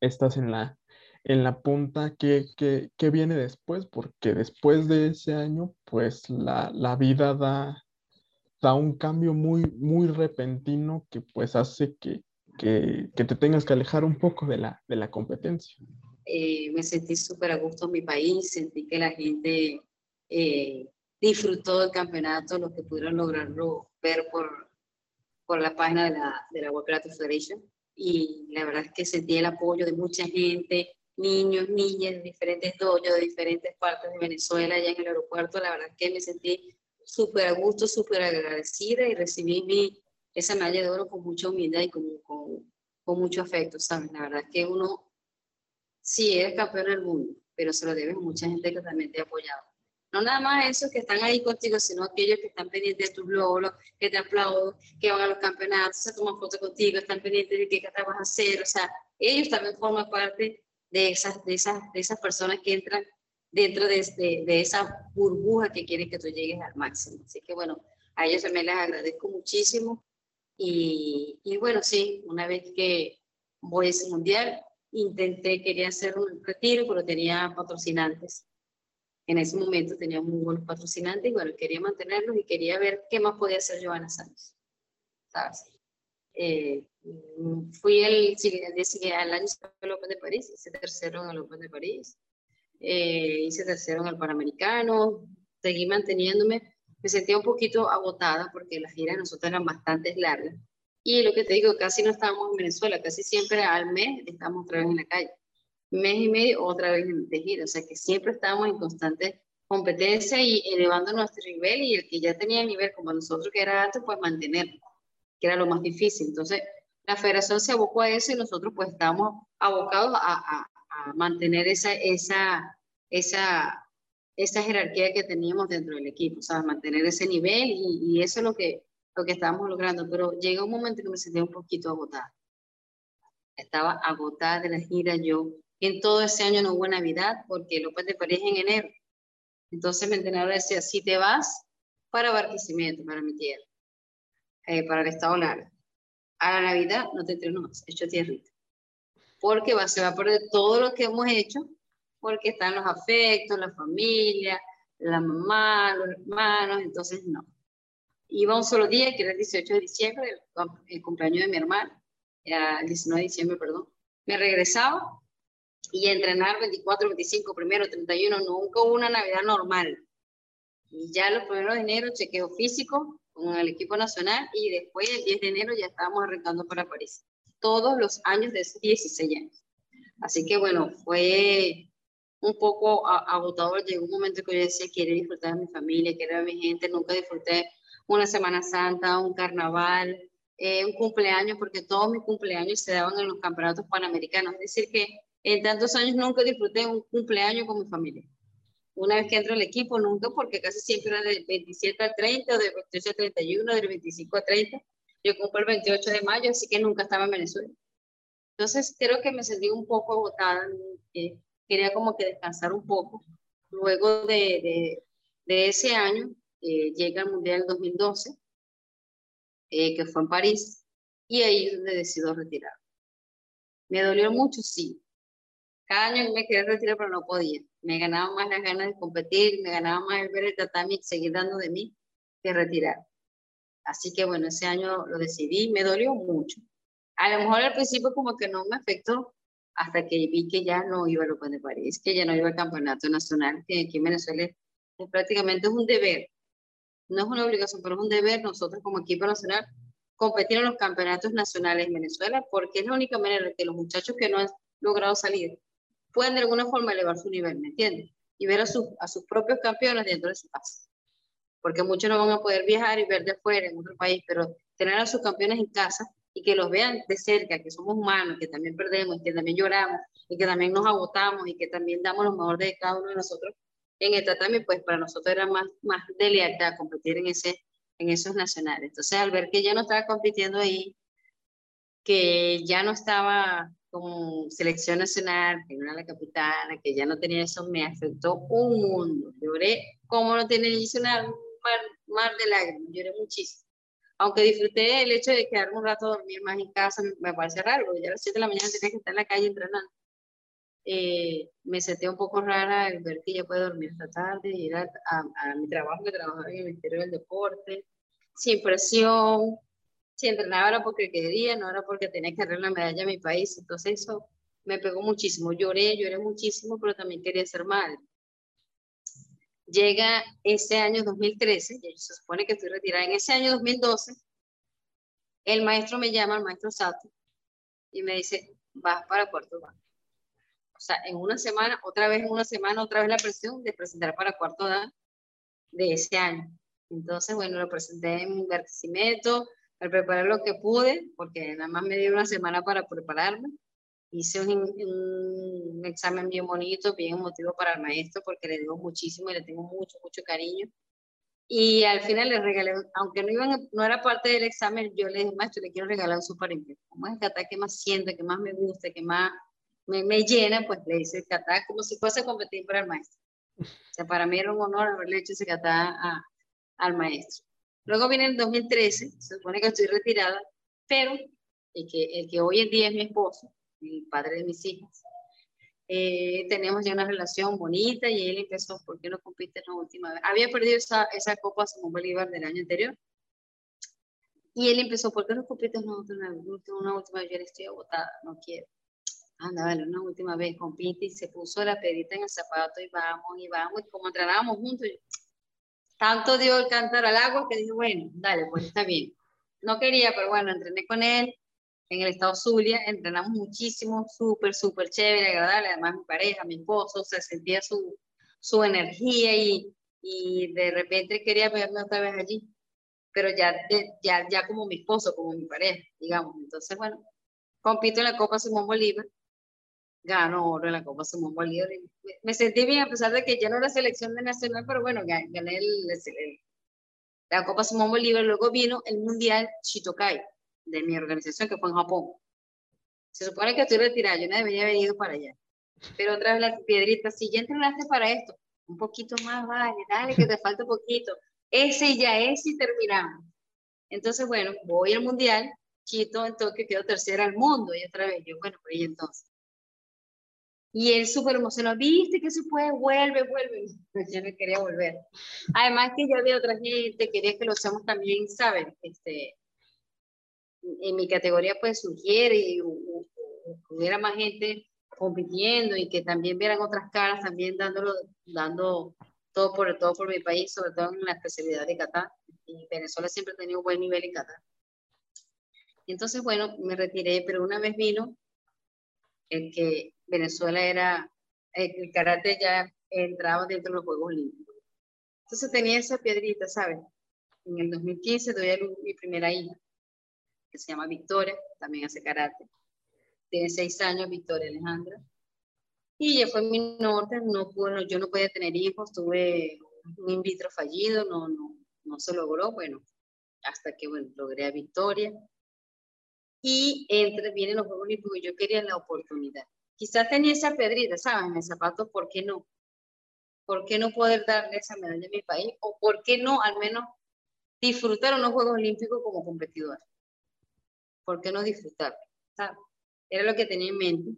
[0.00, 0.76] estás en la,
[1.24, 3.86] en la punta, ¿qué, qué, qué viene después?
[3.86, 7.82] Porque después de ese año, pues la, la vida da,
[8.60, 12.22] da un cambio muy, muy repentino que pues hace que,
[12.58, 15.76] que, que, te tengas que alejar un poco de la, de la competencia?
[16.24, 19.80] Eh, me sentí súper a gusto en mi país, sentí que la gente
[20.28, 20.88] eh,
[21.20, 24.70] disfrutó del campeonato, lo que pudieron lograrlo ver por,
[25.46, 27.62] por la página de la, de la World Karate Federation.
[27.94, 32.76] Y la verdad es que sentí el apoyo de mucha gente, niños, niñas de diferentes
[32.78, 35.60] dojos, de diferentes partes de Venezuela, allá en el aeropuerto.
[35.60, 40.02] La verdad es que me sentí súper a gusto, súper agradecida y recibí mi,
[40.32, 42.72] esa medalla de oro con mucha humildad y con, con,
[43.04, 44.10] con mucho afecto, ¿sabes?
[44.12, 45.03] La verdad es que uno
[46.04, 49.20] sí es campeón del mundo, pero se lo debe a mucha gente que también te
[49.20, 49.62] ha apoyado.
[50.12, 53.26] No nada más esos que están ahí contigo, sino aquellos que están pendientes de tus
[53.26, 57.58] logros, que te aplauden, que van a los campeonatos, se toman fotos contigo, están pendientes
[57.58, 58.62] de qué te vas a hacer.
[58.62, 58.88] O sea,
[59.18, 63.02] ellos también forman parte de esas, de esas, de esas personas que entran
[63.50, 67.24] dentro de, de, de esa burbuja que quieren que tú llegues al máximo.
[67.24, 67.82] Así que bueno,
[68.14, 70.04] a ellos también les agradezco muchísimo
[70.56, 73.18] y, y, bueno, sí, una vez que
[73.60, 74.60] voy a ese mundial,
[74.94, 78.46] intenté, quería hacer un retiro, pero tenía patrocinantes.
[79.26, 83.20] En ese momento tenía muy buenos patrocinantes y bueno, quería mantenerlos y quería ver qué
[83.20, 84.54] más podía hacer Joana Sánchez.
[85.28, 85.70] ¿Sabes?
[86.34, 86.84] Eh,
[87.80, 88.36] fui el,
[89.16, 89.46] al año
[89.80, 92.18] el Open de París, hice tercero en el Open de París,
[92.80, 95.26] eh, hice tercero en el Panamericano,
[95.62, 100.54] seguí manteniéndome, me sentía un poquito agotada porque las giras nosotros eran bastante largas.
[101.04, 104.64] Y lo que te digo, casi no estábamos en Venezuela, casi siempre al mes estábamos
[104.64, 105.30] otra vez en la calle.
[105.90, 110.40] Mes y medio otra vez de gira, o sea que siempre estábamos en constante competencia
[110.40, 114.02] y elevando nuestro nivel y el que ya tenía nivel como nosotros que era alto,
[114.04, 114.80] pues mantenerlo,
[115.38, 116.28] que era lo más difícil.
[116.28, 116.62] Entonces,
[117.06, 121.68] la federación se abocó a eso y nosotros pues estábamos abocados a, a, a mantener
[121.68, 122.78] esa, esa,
[123.10, 123.84] esa
[124.36, 128.40] esa jerarquía que teníamos dentro del equipo, o sea, mantener ese nivel y, y, eso
[128.40, 128.82] es lo que,
[129.16, 132.34] lo que estábamos logrando, pero llega un momento que me sentía un poquito agotada.
[133.56, 135.50] Estaba agotada de la gira yo.
[135.80, 138.88] En todo ese año no hubo Navidad porque López de París en enero.
[139.70, 141.64] Entonces mi entrenador decía, si te vas
[142.10, 143.62] para Barquisimeto, para mi tierra,
[144.66, 145.70] eh, para el Estado Lara,
[146.38, 148.50] a la Navidad no te entreno más, hecho tierrita.
[149.40, 151.60] Porque va, se va a perder todo lo que hemos hecho,
[152.20, 154.60] porque están los afectos, la familia,
[154.98, 157.44] la mamá, los hermanos, entonces no.
[158.36, 160.40] Iba un solo día, que era el 18 de diciembre,
[160.88, 162.02] el, cumpleaños de mi hermana,
[162.42, 163.88] el 19 de diciembre, perdón.
[164.26, 165.20] Me regresaba
[165.92, 170.04] y a entrenar 24, 25, primero, 31, nunca hubo una Navidad normal.
[170.90, 175.24] Y ya los primeros de enero, chequeo físico con el equipo nacional y después el
[175.26, 177.24] 10 de enero ya estábamos arrancando para París.
[177.60, 179.64] Todos los años de esos 16 años.
[180.20, 181.88] Así que bueno, fue
[182.40, 183.84] un poco agotador.
[183.84, 186.60] Llegó un momento que yo decía, quiero disfrutar de mi familia, quiero ver a mi
[186.60, 186.88] gente.
[186.88, 187.64] Nunca disfruté
[188.06, 190.18] una Semana Santa, un carnaval,
[190.56, 194.54] eh, un cumpleaños, porque todos mis cumpleaños se daban en los campeonatos panamericanos.
[194.54, 198.24] Es decir, que en tantos años nunca disfruté un cumpleaños con mi familia.
[198.94, 202.54] Una vez que entro al equipo, nunca, porque casi siempre era del 27 al 30,
[202.54, 204.82] o del 28 al 31, del 25 al 30.
[205.24, 207.68] Yo cumplo el 28 de mayo, así que nunca estaba en Venezuela.
[208.56, 210.68] Entonces, creo que me sentí un poco agotada.
[211.12, 211.36] Eh,
[211.68, 213.24] quería como que descansar un poco.
[213.70, 215.02] Luego de,
[215.46, 216.30] de, ese año,
[216.64, 218.36] eh, llega el Mundial 2012,
[219.70, 220.84] eh, que fue en París,
[221.28, 222.72] y ahí es donde decido retirar.
[223.88, 225.02] Me dolió mucho, sí.
[225.86, 227.60] Cada año me quería retirar, pero no podía.
[227.82, 231.32] Me ganaba más las ganas de competir, me ganaba más el ver el tatami seguir
[231.32, 231.94] dando de mí
[232.42, 232.96] que retirar.
[233.84, 236.60] Así que bueno, ese año lo decidí, me dolió mucho.
[237.16, 239.34] A lo mejor al principio como que no me afectó,
[239.74, 242.48] hasta que vi que ya no iba al Open de París, que ya no iba
[242.48, 244.48] al Campeonato Nacional, que aquí en Venezuela
[245.10, 246.28] prácticamente es un deber,
[247.08, 249.66] no es una obligación, pero es un deber nosotros como equipo nacional
[250.16, 254.16] competir en los campeonatos nacionales en Venezuela, porque es la única manera que los muchachos
[254.18, 254.48] que no han
[254.80, 255.58] logrado salir
[256.12, 258.10] pueden de alguna forma elevar su nivel, ¿me entiendes?
[258.38, 260.88] Y ver a, sus a sus propios campeones dentro de su casa.
[261.60, 264.56] Porque muchos no van a poder viajar y ver de afuera en otro país, pero
[264.76, 268.36] tener a sus campeones en casa y que los vean de cerca, que somos humanos,
[268.40, 272.24] que también perdemos, que también lloramos y que también nos agotamos y que también damos
[272.24, 273.54] lo mejor de cada uno de nosotros
[273.98, 277.64] en esta también, pues para nosotros era más, más de lealtad competir en, ese,
[277.98, 278.90] en esos nacionales.
[278.90, 280.94] Entonces, al ver que ya no estaba compitiendo ahí,
[282.04, 287.18] que ya no estaba como selección nacional, que no era la capitana, que ya no
[287.18, 289.32] tenía eso, me afectó un mundo.
[289.40, 291.24] Lloré como no tiene ni un mar,
[292.06, 293.64] mar de lágrimas, lloré muchísimo
[294.18, 297.62] aunque disfruté el hecho de quedarme un rato a dormir más en casa, me, parece
[297.62, 299.46] raro, porque ya a las 7 de la mañana tenía que estar en la calle
[299.46, 299.90] entrenando.
[300.86, 304.74] Eh, me sentía un poco rara el ver que ya puedo dormir esta tarde, ir
[304.76, 307.86] a, a, mi trabajo, que trabajaba en el Ministerio del Deporte,
[308.36, 309.56] sin presión,
[310.14, 313.18] si entrenaba era porque quería, no era porque tenía que darle la medalla a mi
[313.18, 314.28] país, entonces eso
[314.64, 317.98] me pegó muchísimo, lloré, lloré muchísimo, pero también quería ser madre.
[319.66, 323.04] Llega ese año 2013, y se supone que estoy retirada.
[323.04, 324.14] En ese año 2012,
[325.44, 327.10] el maestro me llama, el maestro Sato,
[327.90, 329.83] y me dice, vas para Cuarto Dan.
[330.84, 334.14] Sea, en una semana, otra vez en una semana, otra vez la presión de presentar
[334.14, 334.92] para Cuarto Dan
[335.72, 336.50] de ese año.
[336.90, 339.48] Entonces, bueno, lo presenté en Barquisimeto,
[339.80, 343.48] al preparar lo que pude, porque nada más me dio una semana para prepararme
[344.14, 349.34] hice un, examen bien bonito, bien emotivo para el maestro, porque le digo muchísimo y
[349.34, 350.66] le tengo mucho, mucho cariño.
[351.46, 355.24] Y al final le regalé, aunque no, iban, no era parte del examen, yo le
[355.24, 356.50] dije, maestro, le quiero regalar un super
[356.88, 359.30] Como es el que más siento, que más me gusta, que más
[359.86, 362.86] me, me llena, pues le hice el kata como si fuese a competir para el
[362.86, 363.20] maestro.
[363.58, 366.22] O sea, para mí era un honor haberle hecho ese kata a,
[366.78, 367.46] al maestro.
[367.84, 370.40] Luego viene el 2013, se supone que estoy retirada,
[370.88, 374.64] pero el que, el que hoy en día es mi esposo, el padre de mis
[374.64, 375.02] hijas.
[375.86, 380.12] Eh, tenemos ya una relación bonita y él empezó, ¿por qué no compite la última
[380.14, 380.22] vez?
[380.24, 382.96] Había perdido esa, esa Copa Simón Bolívar del año anterior.
[384.54, 386.30] Y él empezó, ¿por qué no compites una última,
[386.80, 387.30] una última vez?
[387.30, 388.66] Yo le estoy agotada, no quiero.
[389.38, 392.88] Anda, vale, una última vez compite y se puso la pedita en el zapato y
[392.88, 393.82] vamos y vamos.
[393.86, 394.88] Y como entrenábamos juntos,
[395.98, 399.14] tanto dio el cantar al agua que dije, bueno, dale, pues está bien.
[399.62, 401.34] No quería, pero bueno, entrené con él
[401.88, 407.04] en el estado Zulia, entrenamos muchísimo, súper, súper chévere, agradable, además mi pareja, mi esposo,
[407.04, 407.96] se sentía su,
[408.40, 412.48] su energía y, y de repente quería verme otra vez allí,
[413.12, 413.54] pero ya,
[414.02, 416.34] ya, ya como mi esposo, como mi pareja, digamos.
[416.42, 417.04] Entonces, bueno,
[417.60, 419.06] compito en la Copa Simón Bolívar,
[420.04, 421.68] gano oro la Copa Simón Bolívar
[422.22, 425.00] me, sentí bien a pesar de que ya no era selección de nacional, pero bueno,
[425.04, 426.40] gané, el,
[427.30, 430.22] la Copa Simón Bolívar, luego vino el Mundial Shitokai
[430.66, 432.12] de mi organización, que fue en Japón.
[433.10, 435.34] Se supone que estoy retirada, yo no debería haber ido para allá.
[435.96, 438.36] Pero otra vez la piedrita, si ya entrenaste para esto,
[438.66, 441.12] un poquito más, vale, dale, que te falta poquito.
[441.50, 443.24] Ese ya es y terminamos.
[443.88, 445.50] Entonces, bueno, voy al mundial,
[445.84, 449.33] Quito en Tokio quedó tercera al mundo y otra vez yo, bueno, por ahí entonces.
[450.76, 453.66] Y él súper emocionado, viste que se puede, vuelve, vuelve.
[454.12, 454.96] Yo no quería volver.
[455.54, 458.76] Además que ya había otra gente, quería que lo hacemos también, ¿saben?
[458.82, 459.36] Este,
[460.62, 462.60] en mi categoría pues sugiere y
[463.70, 467.92] hubiera más gente compitiendo y que también vieran otras caras, también dándolo,
[468.26, 468.96] dando
[469.32, 472.08] todo por, todo por mi país, sobre todo en la especialidad de Qatar.
[472.46, 474.42] Y Venezuela siempre ha tenido un buen nivel en Qatar.
[475.86, 478.16] Entonces, bueno, me retiré, pero una vez vino
[479.34, 481.10] el que Venezuela era,
[481.52, 484.54] el karate ya entraba dentro de los Juegos Olímpicos.
[485.24, 486.78] Entonces tenía esa piedrita, ¿sabes?
[487.44, 489.54] En el 2015 doy a mi primera hija,
[490.50, 492.48] que se llama Victoria, también hace karate.
[493.28, 494.96] Tiene seis años, Victoria Alejandra.
[495.98, 499.58] Y ella fue mi norte, no pude, yo no podía tener hijos, tuve
[499.98, 502.80] un in vitro fallido, no, no, no se logró, bueno,
[503.42, 505.12] hasta que bueno, logré a Victoria
[506.46, 509.44] y entre, vienen los Juegos Olímpicos yo quería la oportunidad.
[509.76, 511.30] Quizás tenía esa pedrita, ¿saben?
[511.30, 512.46] En el zapato, ¿por qué no?
[513.46, 515.54] ¿Por qué no poder darle esa medalla a mi país?
[515.60, 516.84] ¿O por qué no al menos
[517.62, 519.78] disfrutar unos Juegos Olímpicos como competidor?
[521.06, 521.96] ¿Por qué no disfrutar?
[522.36, 522.58] ¿Saben?
[523.08, 524.10] Era lo que tenía en mente.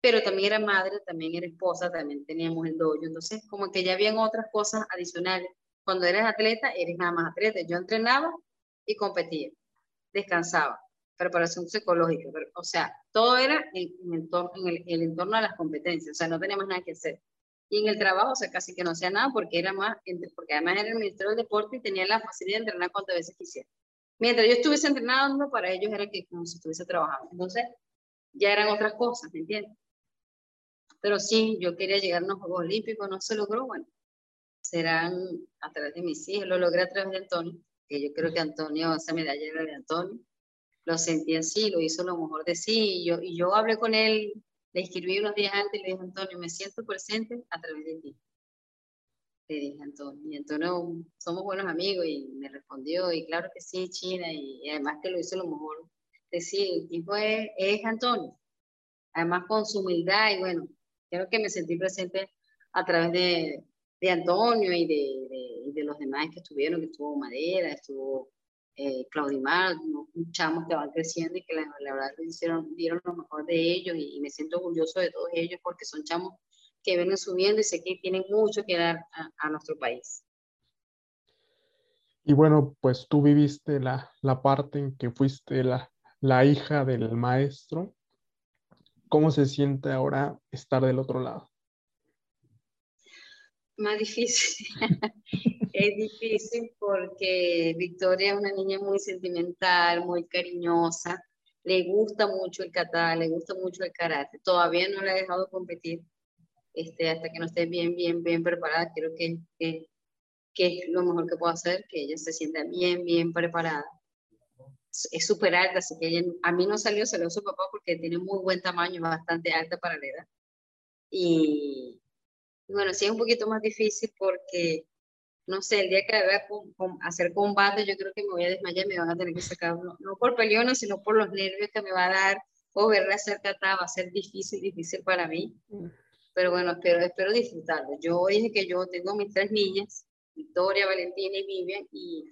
[0.00, 2.96] Pero también era madre, también era esposa, también teníamos el dojo.
[3.04, 5.48] Entonces, como que ya habían otras cosas adicionales.
[5.84, 7.60] Cuando eres atleta, eres nada más atleta.
[7.68, 8.32] Yo entrenaba
[8.84, 9.50] y competía,
[10.12, 10.80] descansaba
[11.18, 16.28] preparación psicológica, o sea, todo era en, en, el, entorno de las competencias, o sea,
[16.28, 17.20] no teníamos nada que hacer.
[17.68, 19.98] Y en el trabajo, o sea, casi que no hacía nada porque era más,
[20.34, 23.36] porque además era el Ministerio del Deporte y tenía la facilidad de entrenar cuantas veces
[23.36, 23.68] quisiera.
[24.18, 27.28] Mientras yo estuviese entrenando, para ellos era que como si estuviese trabajando.
[27.32, 27.64] Entonces,
[28.32, 29.76] ya eran otras cosas, ¿me entiendes?
[31.00, 33.86] Pero sí, yo quería llegar a los Juegos Olímpicos, no se logró, bueno,
[34.60, 35.14] serán
[35.60, 37.54] a través de mis hijos, lo logré a través de Antonio,
[37.88, 40.18] que yo creo que Antonio, esa medalla era de Antonio,
[40.88, 43.02] lo sentí así, lo hizo lo mejor de sí.
[43.02, 44.32] Y yo, y yo hablé con él,
[44.72, 48.00] le escribí unos días antes y le dije, Antonio, me siento presente a través de
[48.00, 48.16] ti.
[49.48, 50.22] Le dije, Antonio.
[50.30, 54.96] Y Antonio, somos buenos amigos y me respondió, y claro que sí, China, y, además
[55.02, 55.90] que lo hizo lo mejor
[56.30, 56.80] de sí.
[56.82, 58.34] El tipo es, es Antonio.
[59.12, 60.68] Además con su humildad y bueno,
[61.10, 62.30] creo que me sentí presente
[62.72, 63.62] a través de,
[64.00, 68.30] de Antonio y de, de, de, los demás que estuvieron, que estuvo Madera, estuvo
[68.80, 69.74] eh, Claudimar,
[70.30, 74.20] chamos que van creciendo y que la, verdad hicieron, dieron lo mejor de ellos y,
[74.20, 76.34] me siento orgulloso de todos ellos porque son chamos
[76.84, 79.04] que vienen subiendo y sé que tienen mucho que dar
[79.38, 80.24] a, nuestro país.
[82.22, 87.10] Y bueno, pues tú viviste la, la parte en que fuiste la, la hija del
[87.16, 87.96] maestro.
[89.08, 91.50] ¿Cómo se siente ahora estar del otro lado?
[93.78, 94.66] Más difícil.
[95.72, 101.22] es difícil porque Victoria es una niña muy sentimental, muy cariñosa,
[101.62, 104.40] le gusta mucho el kata, le gusta mucho el karate.
[104.42, 106.02] Todavía no la he dejado competir
[106.74, 108.90] este, hasta que no esté bien, bien, bien preparada.
[108.94, 109.86] Creo que, que,
[110.54, 113.84] que es lo mejor que puedo hacer, que ella se sienta bien, bien preparada.
[115.12, 118.60] Es súper alta, así que a mí no salió, su papá porque tiene muy buen
[118.60, 120.26] tamaño, bastante alta para la edad.
[121.10, 122.00] Y,
[122.68, 124.84] y bueno, sí es un poquito más difícil porque
[125.48, 126.46] no sé, el día que vaya
[127.00, 129.32] a hacer combate, yo creo que me voy a desmayar y me van a tener
[129.32, 132.38] que sacar, no, no por peleona, sino por los nervios que me va a dar,
[132.74, 135.56] o verla hacer kata va a ser difícil, difícil para mí.
[135.68, 135.86] Mm.
[136.34, 137.96] Pero bueno, espero, espero disfrutarlo.
[137.98, 142.24] Yo dije que yo tengo mis tres niñas, Victoria, Valentina y Vivian, y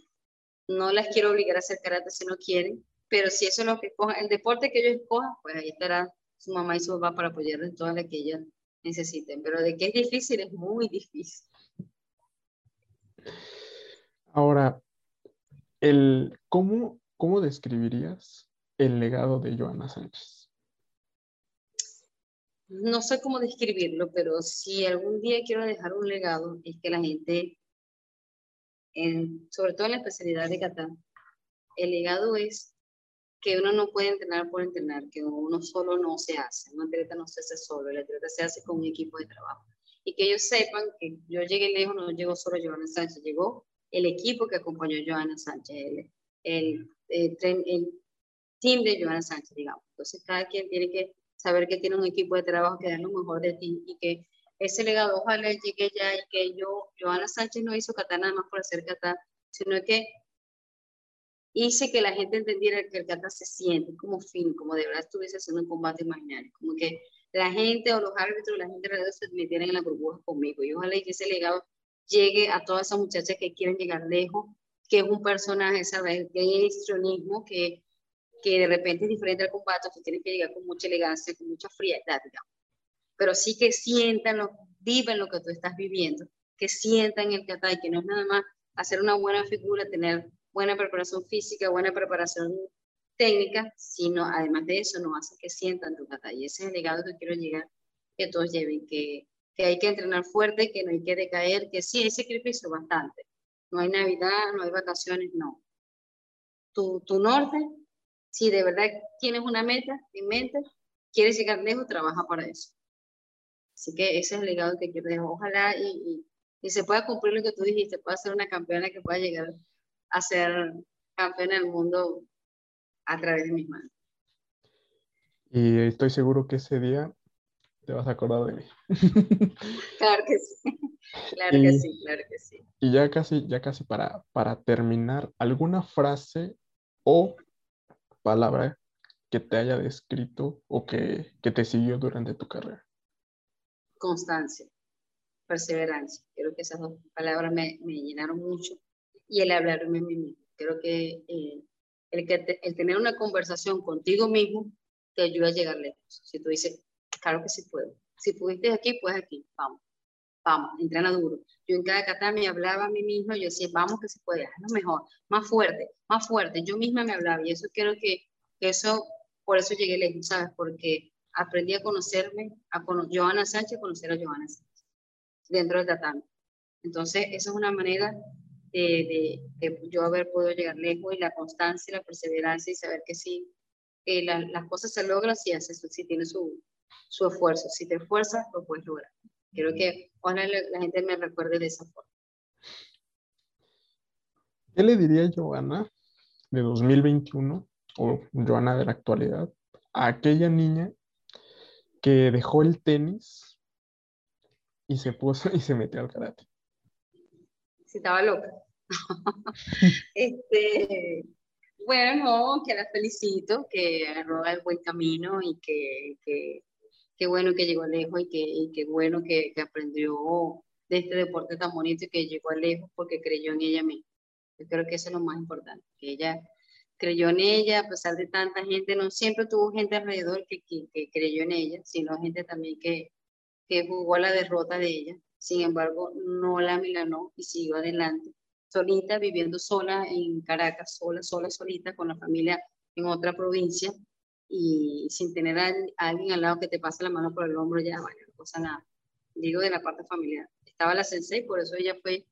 [0.69, 3.81] no las quiero obligar a hacer karate si no quieren, pero si eso es lo
[3.81, 7.17] que cojan, el deporte que ellos escojan, pues ahí estará su mamá y su papá
[7.17, 8.41] para apoyarles en todas las que ellas
[8.87, 9.43] necesiten.
[9.43, 11.47] Pero de que es difícil, es muy difícil.
[14.33, 14.81] Ahora,
[15.81, 20.51] el, ¿cómo, ¿cómo describirías el legado de Joana Sánchez?
[22.69, 27.01] No sé cómo describirlo, pero si algún día quiero dejar un legado, es que la
[27.01, 27.59] gente,
[28.93, 31.03] en, sobre todo en la especialidad de Catán,
[31.77, 32.76] el legado es
[33.41, 37.15] que uno no puede entrenar por entrenar, que uno solo no se hace, un atleta
[37.15, 39.65] no se hace solo, el atleta se hace con un equipo de trabajo.
[40.05, 44.07] Y que ellos sepan que yo llegué lejos, no llegó solo Joana Sánchez, llegó el
[44.07, 45.77] equipo que acompañó a Joana Sánchez,
[46.43, 47.91] el, el, el,
[48.59, 49.83] team de Joana Sánchez, digamos.
[49.91, 53.11] Entonces, cada quien tiene que saber que tiene un equipo de trabajo que da lo
[53.11, 54.27] mejor de ti y que
[54.59, 58.47] ese legado ojalá llegue ya y que yo, Joana Sánchez no hizo kata nada más
[58.51, 59.15] por hacer kata,
[59.51, 60.07] sino que
[61.59, 65.01] hice que la gente entendiera que el kata se siente como fin, como de verdad
[65.01, 67.01] estuviese haciendo un combate imaginario, como que
[67.33, 70.75] la gente o los árbitros, la gente alrededor se metieran en la burbuja conmigo y
[70.75, 71.65] ojalá que ese legado
[72.09, 74.55] llegue a todas esas muchachas que quieren llegar lejos,
[74.87, 76.27] que es un personaje, ¿sabes?
[76.31, 76.87] Que es
[77.49, 77.83] que
[78.43, 81.49] que de repente es diferente al combate, tú tienes que llegar con mucha elegancia, con
[81.49, 82.53] mucha frialdad, digamos.
[83.17, 84.51] Pero sí que sientan, lo,
[84.81, 86.27] viven lo que tú estás viviendo,
[86.59, 88.45] que sientan el kata y que no es nada más
[88.75, 92.51] hacer una buena figura, tener buena preparación física, buena preparación
[93.19, 96.09] técnica, sino además de eso nos hace que sientan tu.
[96.33, 97.69] Y ese es el legado que quiero llegar,
[98.17, 101.83] que todos lleven, que, que hay que entrenar fuerte, que no hay que decaer, que
[101.83, 103.27] sí hay sacrificio bastante.
[103.71, 105.63] No hay Navidad, no hay vacaciones, no.
[106.73, 107.59] Tu, tu norte,
[108.31, 108.89] si de verdad
[109.21, 110.59] tienes una meta en mente,
[111.13, 112.71] quieres llegar lejos, trabaja para eso.
[113.75, 115.27] Así que ese es el legado que quiero dejar.
[115.27, 116.25] Ojalá y,
[116.63, 119.55] y, se pueda cumplir lo que tú dijiste, pueda ser una campeona que pueda llegar
[120.11, 120.73] a ser
[121.17, 122.23] campeona del mundo
[123.07, 123.91] a través de mis manos.
[125.51, 127.13] Y estoy seguro que ese día
[127.87, 128.65] te vas a acordar de mí.
[129.99, 130.79] Claro que sí,
[131.31, 132.67] claro que sí, claro que sí.
[132.81, 136.57] Y ya casi, ya casi para, para terminar, ¿alguna frase
[137.05, 137.37] o
[138.23, 138.79] palabra
[139.31, 142.85] que te haya descrito o que, que te siguió durante tu carrera?
[143.99, 144.67] Constancia,
[145.47, 146.25] perseverancia.
[146.35, 148.75] Creo que esas dos palabras me, me llenaron mucho.
[149.29, 150.37] Y el hablarme a mí mismo.
[150.57, 151.63] Creo que, eh,
[152.11, 154.73] el, que el tener una conversación contigo mismo
[155.15, 155.99] te ayuda a llegar lejos.
[156.09, 156.81] Si tú dices,
[157.21, 157.95] claro que sí puedo.
[158.19, 159.81] Si pudiste aquí, pues aquí, vamos,
[160.45, 161.41] vamos, entrena duro.
[161.67, 164.49] Yo en cada kata me hablaba a mí mismo, yo decía, vamos que se puede,
[164.61, 166.63] lo mejor, más fuerte, más fuerte.
[166.65, 168.25] Yo misma me hablaba y eso quiero que,
[168.61, 169.05] eso,
[169.45, 170.49] por eso llegué lejos, ¿sabes?
[170.57, 174.85] Porque aprendí a conocerme, a cono Joana Sánchez, conocer a Joana Sánchez
[175.49, 176.23] dentro del tatami.
[176.83, 178.15] Entonces, esa es una manera
[178.81, 183.15] de, de, yo haber podido llegar lejos y la constancia, la perseverancia y saber que
[183.15, 183.51] sí,
[184.05, 186.63] que las cosas se logran si, haces, si tienes su,
[187.09, 187.69] su esfuerzo.
[187.71, 189.11] Si te esfuerzas, lo puedes lograr.
[189.53, 192.11] Quiero que ojalá la gente me recuerde de esa forma.
[194.75, 195.91] ¿Qué le diría Joana
[196.51, 197.67] de 2021
[197.99, 199.51] o Joana de la actualidad
[199.95, 200.93] a aquella niña
[202.03, 203.59] que dejó el tenis
[204.87, 206.47] y se puso y se metió al karate?
[207.87, 208.66] Si estaba loca.
[210.15, 211.25] este,
[211.87, 216.63] bueno, que la felicito, que agarró el buen camino y que, que
[217.17, 220.15] qué bueno que llegó lejos y que, qué bueno que, aprendió
[220.89, 224.07] de este deporte tan bonito y que llegó lejos porque creyó en ella misma.
[224.59, 226.41] Yo creo que eso es lo más importante, que ella
[226.99, 231.11] creyó en ella a pesar de tanta gente, no siempre tuvo gente alrededor que, que,
[231.13, 233.11] creyó en ella, sino gente también que,
[233.69, 235.17] que jugó la derrota de ella.
[235.39, 238.33] Sin embargo, no la milanó y siguió adelante,
[238.77, 242.63] solita, viviendo sola en Caracas, sola, sola, solita, con la familia
[242.95, 243.91] en otra provincia,
[244.49, 247.81] y sin tener a, alguien al lado que te pase la mano por el hombro,
[247.81, 248.87] ya, bueno, no pasa nada.
[249.35, 250.47] Digo de la parte familiar.
[250.65, 252.27] Estaba la sensei, por eso ella fue,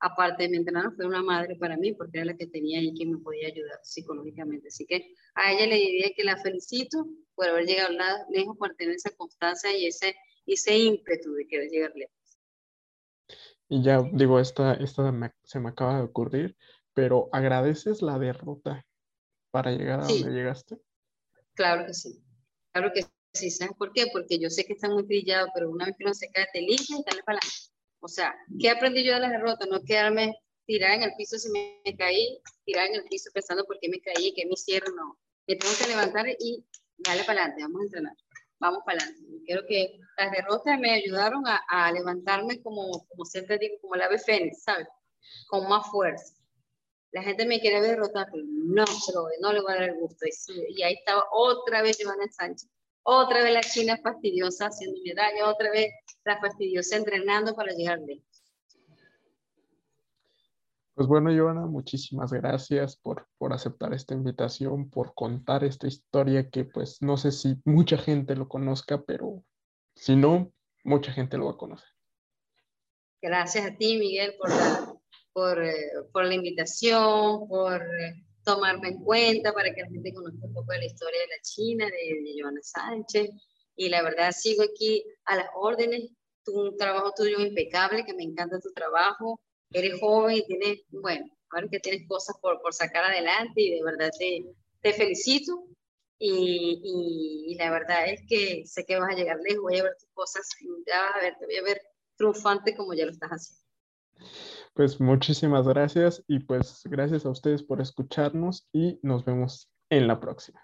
[0.00, 2.92] aparte de mi entrenador, fue una madre para mí, porque era la que tenía ahí
[2.92, 4.68] que me podía ayudar psicológicamente.
[4.68, 7.94] Así que a ella le diría que la felicito por haber llegado
[8.30, 10.14] lejos, por tener esa constancia y ese,
[10.46, 12.25] ese ímpetu de querer llegar lejos.
[13.68, 15.12] Y ya digo, esta, esta
[15.42, 16.56] se me acaba de ocurrir,
[16.94, 18.86] pero ¿agradeces la derrota
[19.50, 20.80] para llegar a donde llegaste?
[21.54, 22.22] Claro que sí,
[22.72, 23.50] claro que sí.
[23.50, 24.06] ¿Sabes por qué?
[24.12, 26.60] Porque yo sé que está muy trillado, pero una vez que uno se cae, te
[26.60, 27.56] limpia y dale para adelante.
[28.00, 29.68] O sea, ¿qué aprendí yo de las derrotas?
[29.68, 30.36] No quedarme
[30.66, 34.00] tirada en el piso si me, caí, tirada en el piso pensando por qué me
[34.00, 35.18] caí, qué me hicieron, no.
[35.46, 36.64] Me tengo que levantar y
[36.98, 38.16] dale para adelante, vamos a entrenar,
[38.58, 39.22] vamos para adelante.
[39.46, 44.62] Creo que las derrotas me ayudaron a, levantarme como, siempre digo, como el ave fénix,
[44.62, 44.88] ¿sabes?
[45.48, 46.36] Con más fuerza
[47.16, 49.94] la gente me quiere derrotar, pero no se lo no le voy a dar el
[49.94, 50.26] gusto.
[50.68, 52.68] Y, ahí estaba otra vez Giovanna Sánchez,
[53.02, 55.94] otra vez la China fastidiosa haciendo medalla, otra vez
[56.24, 58.35] la fastidiosa entrenando para llegar lejos.
[60.96, 66.64] Pues bueno, Giovanna, muchísimas gracias por, por aceptar esta invitación, por contar esta historia que
[66.64, 69.44] pues no sé si mucha gente lo conozca, pero
[69.94, 70.50] si no,
[70.84, 71.90] mucha gente lo va a conocer.
[73.20, 74.94] Gracias a ti, Miguel, por la,
[75.34, 75.74] por, eh,
[76.14, 80.72] por la invitación, por eh, tomarme en cuenta para que la gente conozca un poco
[80.72, 83.28] de la historia de la China, de, de Joana Sánchez.
[83.74, 86.10] Y la verdad, sigo aquí a las órdenes.
[86.42, 89.38] Tu, un trabajo tuyo impecable, que me encanta tu trabajo.
[89.72, 93.82] Eres joven y tienes, bueno, ahora que tienes cosas por, por sacar adelante y de
[93.82, 94.44] verdad te,
[94.80, 95.64] te felicito.
[96.18, 96.80] Y,
[97.50, 100.08] y, la verdad es que sé que vas a llegar lejos, voy a ver tus
[100.14, 100.48] cosas,
[100.86, 101.82] ya vas a ver, te voy a ver
[102.16, 103.66] triunfante como ya lo estás haciendo.
[104.72, 110.18] Pues muchísimas gracias y pues gracias a ustedes por escucharnos y nos vemos en la
[110.18, 110.60] próxima.